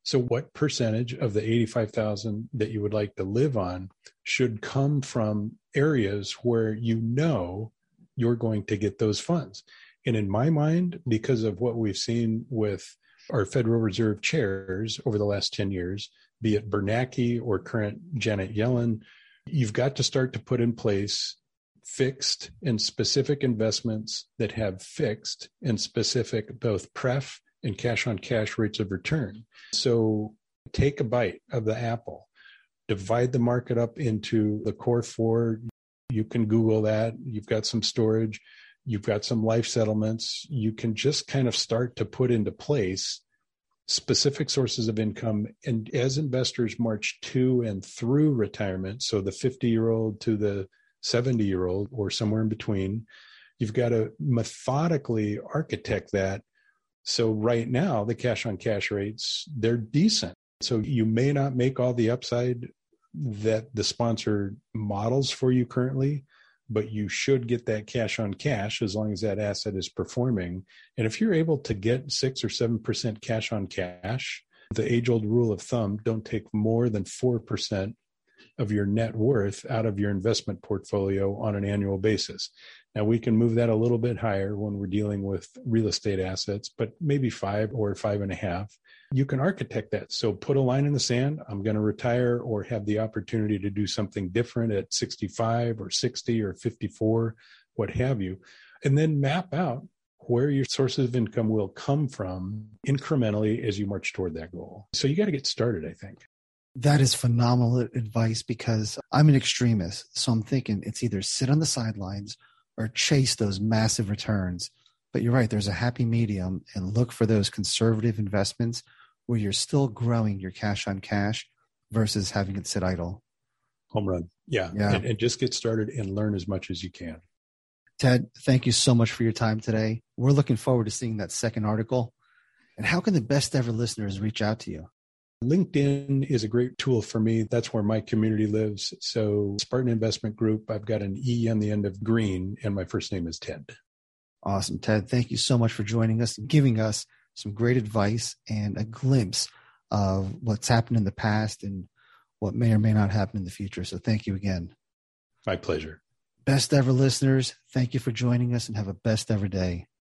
So, 0.04 0.20
what 0.20 0.54
percentage 0.54 1.14
of 1.14 1.34
the 1.34 1.44
85,000 1.44 2.50
that 2.54 2.72
you 2.72 2.82
would 2.82 2.94
like 2.94 3.16
to 3.16 3.24
live 3.24 3.58
on 3.58 3.90
should 4.24 4.62
come 4.62 5.02
from 5.02 5.54
areas 5.76 6.34
where 6.44 6.74
you 6.74 6.96
know 6.96 7.72
you're 8.16 8.36
going 8.36 8.66
to 8.66 8.78
get 8.78 8.98
those 8.98 9.20
funds? 9.20 9.64
And 10.06 10.16
in 10.16 10.30
my 10.30 10.50
mind, 10.50 11.00
because 11.08 11.44
of 11.44 11.60
what 11.60 11.78
we've 11.78 11.98
seen 11.98 12.46
with 12.50 12.98
our 13.30 13.46
Federal 13.46 13.80
Reserve 13.80 14.22
chairs 14.22 15.00
over 15.06 15.18
the 15.18 15.26
last 15.26 15.54
10 15.54 15.72
years, 15.72 16.10
be 16.42 16.56
it 16.56 16.70
Bernanke 16.70 17.40
or 17.42 17.60
current 17.60 18.18
Janet 18.18 18.56
Yellen, 18.56 19.02
you've 19.46 19.74
got 19.74 19.96
to 19.98 20.04
start 20.04 20.34
to 20.34 20.40
put 20.40 20.62
in 20.62 20.74
place 20.74 21.36
fixed 21.84 22.52
and 22.64 22.82
specific 22.82 23.44
investments 23.44 24.28
that 24.40 24.54
have 24.54 24.82
fixed 24.82 25.50
and 25.62 25.80
specific 25.80 26.60
both 26.60 26.94
pref 26.94 27.40
and 27.64 27.78
cash 27.78 28.08
on 28.08 28.20
cash 28.20 28.58
rates 28.58 28.80
of 28.80 28.92
return. 28.92 29.46
So 29.74 30.36
take 30.74 31.00
a 31.00 31.04
bite 31.04 31.42
of 31.52 31.66
the 31.66 31.78
apple, 31.78 32.28
divide 32.88 33.32
the 33.32 33.40
market 33.40 33.78
up 33.78 34.00
into 34.00 34.62
the 34.64 34.74
core 34.74 35.04
four. 35.04 35.62
You 36.10 36.24
can 36.24 36.46
Google 36.46 36.84
that. 36.84 37.16
You've 37.24 37.46
got 37.46 37.66
some 37.66 37.84
storage, 37.84 38.42
you've 38.86 39.04
got 39.04 39.26
some 39.26 39.44
life 39.44 39.68
settlements. 39.68 40.46
You 40.50 40.74
can 40.74 40.96
just 40.96 41.28
kind 41.28 41.48
of 41.48 41.56
start 41.56 41.96
to 41.98 42.06
put 42.06 42.32
into 42.32 42.52
place 42.52 43.22
specific 43.88 44.50
sources 44.50 44.88
of 44.88 45.00
income. 45.00 45.48
And 45.66 45.90
as 45.94 46.18
investors 46.18 46.80
march 46.80 47.20
to 47.24 47.62
and 47.62 47.84
through 47.84 48.34
retirement, 48.34 49.04
so 49.04 49.22
the 49.22 49.32
50 49.32 49.70
year 49.70 49.90
old 49.90 50.22
to 50.22 50.38
the 50.38 50.68
70 51.02 51.44
year 51.44 51.66
old 51.66 51.90
or 51.92 52.10
somewhere 52.10 52.42
in 52.42 52.50
between. 52.50 53.06
You've 53.60 53.74
got 53.74 53.90
to 53.90 54.12
methodically 54.20 55.40
architect 55.40 56.12
that. 56.14 56.42
So 57.04 57.32
right 57.32 57.68
now, 57.68 58.04
the 58.04 58.16
cash 58.16 58.46
on 58.46 58.58
cash 58.58 58.92
rates, 58.92 59.46
they're 59.56 59.78
decent. 59.78 60.34
So 60.62 60.80
you 60.80 61.06
may 61.06 61.34
not 61.34 61.56
make 61.56 61.80
all 61.80 61.94
the 61.94 62.12
upside 62.12 62.70
that 63.14 63.76
the 63.76 63.84
sponsor 63.84 64.56
models 64.74 65.32
for 65.32 65.52
you 65.52 65.66
currently, 65.66 66.24
but 66.70 66.92
you 66.92 67.10
should 67.10 67.48
get 67.48 67.66
that 67.66 67.88
cash 67.88 68.20
on 68.20 68.34
cash 68.34 68.82
as 68.82 68.96
long 68.96 69.12
as 69.12 69.22
that 69.22 69.40
asset 69.40 69.76
is 69.76 69.90
performing. 69.90 70.66
And 70.98 71.06
if 71.06 71.20
you're 71.20 71.34
able 71.34 71.58
to 71.60 71.74
get 71.74 72.12
six 72.12 72.44
or 72.44 72.48
7% 72.48 73.22
cash 73.22 73.52
on 73.52 73.68
cash, 73.68 74.44
the 74.74 74.90
age 74.92 75.10
old 75.10 75.26
rule 75.26 75.52
of 75.52 75.62
thumb 75.62 75.98
don't 76.04 76.24
take 76.24 76.46
more 76.54 76.90
than 76.90 77.04
4% 77.04 77.94
of 78.58 78.72
your 78.72 78.86
net 78.86 79.16
worth 79.16 79.66
out 79.70 79.86
of 79.86 80.00
your 80.00 80.12
investment 80.12 80.62
portfolio 80.62 81.36
on 81.42 81.56
an 81.56 81.66
annual 81.66 81.98
basis. 81.98 82.52
Now 82.96 83.06
we 83.06 83.20
can 83.20 83.38
move 83.38 83.56
that 83.56 83.70
a 83.70 83.76
little 83.76 83.98
bit 83.98 84.18
higher 84.18 84.56
when 84.58 84.78
we're 84.78 84.88
dealing 84.88 85.24
with 85.24 85.48
real 85.66 85.88
estate 85.88 86.20
assets, 86.20 86.70
but 86.70 86.92
maybe 87.00 87.30
five 87.30 87.72
or 87.74 87.96
five 87.96 88.22
and 88.22 88.32
a 88.32 88.36
half. 88.36 88.78
You 89.14 89.26
can 89.26 89.40
architect 89.40 89.92
that. 89.92 90.12
So 90.12 90.34
put 90.34 90.58
a 90.58 90.62
line 90.62 90.86
in 90.86 90.94
the 90.94 91.00
sand. 91.00 91.42
I'm 91.48 91.64
going 91.64 91.76
to 91.76 91.82
retire 91.82 92.40
or 92.40 92.64
have 92.64 92.86
the 92.86 93.00
opportunity 93.00 93.60
to 93.60 93.70
do 93.70 93.88
something 93.88 94.30
different 94.30 94.74
at 94.74 94.94
65 94.94 95.80
or 95.80 95.90
60 95.90 96.42
or 96.42 96.54
54, 96.54 97.36
what 97.76 97.92
have 97.92 98.22
you. 98.22 98.40
And 98.84 98.98
then 98.98 99.22
map 99.22 99.54
out 99.54 99.86
where 100.20 100.50
your 100.50 100.66
sources 100.66 101.06
of 101.06 101.16
income 101.16 101.50
will 101.50 101.68
come 101.68 102.08
from 102.08 102.66
incrementally 102.88 103.66
as 103.66 103.80
you 103.80 103.86
march 103.86 104.14
toward 104.14 104.34
that 104.36 104.52
goal. 104.52 104.88
So 104.94 105.08
you 105.08 105.16
got 105.16 105.26
to 105.26 105.32
get 105.32 105.48
started, 105.48 105.86
I 105.86 105.94
think. 105.94 106.20
That 106.76 107.02
is 107.02 107.14
phenomenal 107.14 107.80
advice 107.80 108.44
because 108.44 108.98
I'm 109.12 109.28
an 109.28 109.36
extremist. 109.36 110.18
So 110.18 110.32
I'm 110.32 110.42
thinking 110.42 110.84
it's 110.86 111.04
either 111.04 111.22
sit 111.22 111.50
on 111.50 111.60
the 111.60 111.66
sidelines 111.66 112.38
or 112.78 112.88
chase 112.88 113.36
those 113.36 113.60
massive 113.60 114.10
returns. 114.10 114.72
But 115.14 115.22
you're 115.22 115.34
right, 115.34 115.50
there's 115.50 115.68
a 115.68 115.74
happy 115.74 116.06
medium 116.06 116.64
and 116.74 116.96
look 116.96 117.12
for 117.12 117.26
those 117.26 117.50
conservative 117.50 118.18
investments 118.18 118.84
where 119.26 119.40
you're 119.40 119.52
still 119.52 119.88
growing 119.88 120.40
your 120.40 120.52
cash 120.52 120.88
on 120.88 121.00
cash 121.00 121.48
versus 121.92 122.32
having 122.32 122.56
it 122.56 122.68
sit 122.68 122.84
idle. 122.84 123.22
Home 123.90 124.08
run. 124.08 124.30
Yeah. 124.48 124.72
Yeah. 124.74 124.96
And, 124.96 125.06
and 125.06 125.20
just 125.20 125.40
get 125.40 125.54
started 125.54 125.90
and 125.90 126.16
learn 126.16 126.34
as 126.34 126.48
much 126.48 126.70
as 126.70 126.84
you 126.84 126.90
can. 126.90 127.22
Ted, 128.00 128.28
thank 128.40 128.66
you 128.66 128.72
so 128.72 128.96
much 128.96 129.12
for 129.12 129.24
your 129.24 129.32
time 129.32 129.60
today. 129.60 130.02
We're 130.18 130.32
looking 130.32 130.56
forward 130.56 130.86
to 130.86 130.92
seeing 130.92 131.18
that 131.18 131.32
second 131.32 131.66
article. 131.66 132.14
And 132.78 132.86
how 132.86 133.00
can 133.02 133.14
the 133.14 133.22
best 133.22 133.56
ever 133.56 133.72
listeners 133.72 134.20
reach 134.20 134.42
out 134.42 134.60
to 134.62 134.72
you? 134.72 134.88
LinkedIn 135.44 136.30
is 136.30 136.44
a 136.44 136.48
great 136.48 136.78
tool 136.78 137.02
for 137.02 137.20
me. 137.20 137.44
That's 137.44 137.74
where 137.74 137.82
my 137.82 138.00
community 138.00 138.46
lives. 138.46 138.94
So, 139.00 139.58
Spartan 139.60 139.90
Investment 139.90 140.36
Group, 140.36 140.70
I've 140.70 140.86
got 140.86 141.02
an 141.02 141.18
E 141.18 141.50
on 141.50 141.60
the 141.60 141.72
end 141.72 141.86
of 141.86 142.04
green, 142.04 142.58
and 142.64 142.76
my 142.76 142.84
first 142.86 143.12
name 143.12 143.28
is 143.28 143.40
Ted. 143.40 143.66
Awesome, 144.44 144.78
Ted. 144.78 145.10
Thank 145.10 145.32
you 145.32 145.38
so 145.38 145.58
much 145.58 145.72
for 145.72 145.84
joining 145.84 146.22
us 146.22 146.38
and 146.38 146.48
giving 146.48 146.80
us 146.80 147.06
some 147.34 147.54
great 147.54 147.78
advice 147.78 148.36
and 148.48 148.78
a 148.78 148.84
glimpse 148.84 149.50
of 149.90 150.36
what's 150.42 150.68
happened 150.68 150.98
in 150.98 151.06
the 151.06 151.12
past 151.12 151.64
and 151.64 151.88
what 152.40 152.54
may 152.54 152.72
or 152.72 152.80
may 152.80 152.94
not 152.94 153.12
happen 153.12 153.38
in 153.38 153.44
the 153.44 153.52
future. 153.52 153.84
So, 153.84 153.98
thank 153.98 154.28
you 154.28 154.36
again. 154.36 154.76
My 155.48 155.56
pleasure. 155.56 156.02
Best 156.46 156.72
ever 156.74 156.92
listeners, 156.92 157.56
thank 157.74 157.96
you 157.96 158.00
for 158.00 158.12
joining 158.12 158.54
us 158.54 158.68
and 158.68 158.78
have 158.78 158.88
a 158.88 158.94
best 158.94 159.32
ever 159.32 159.48
day. 159.48 159.88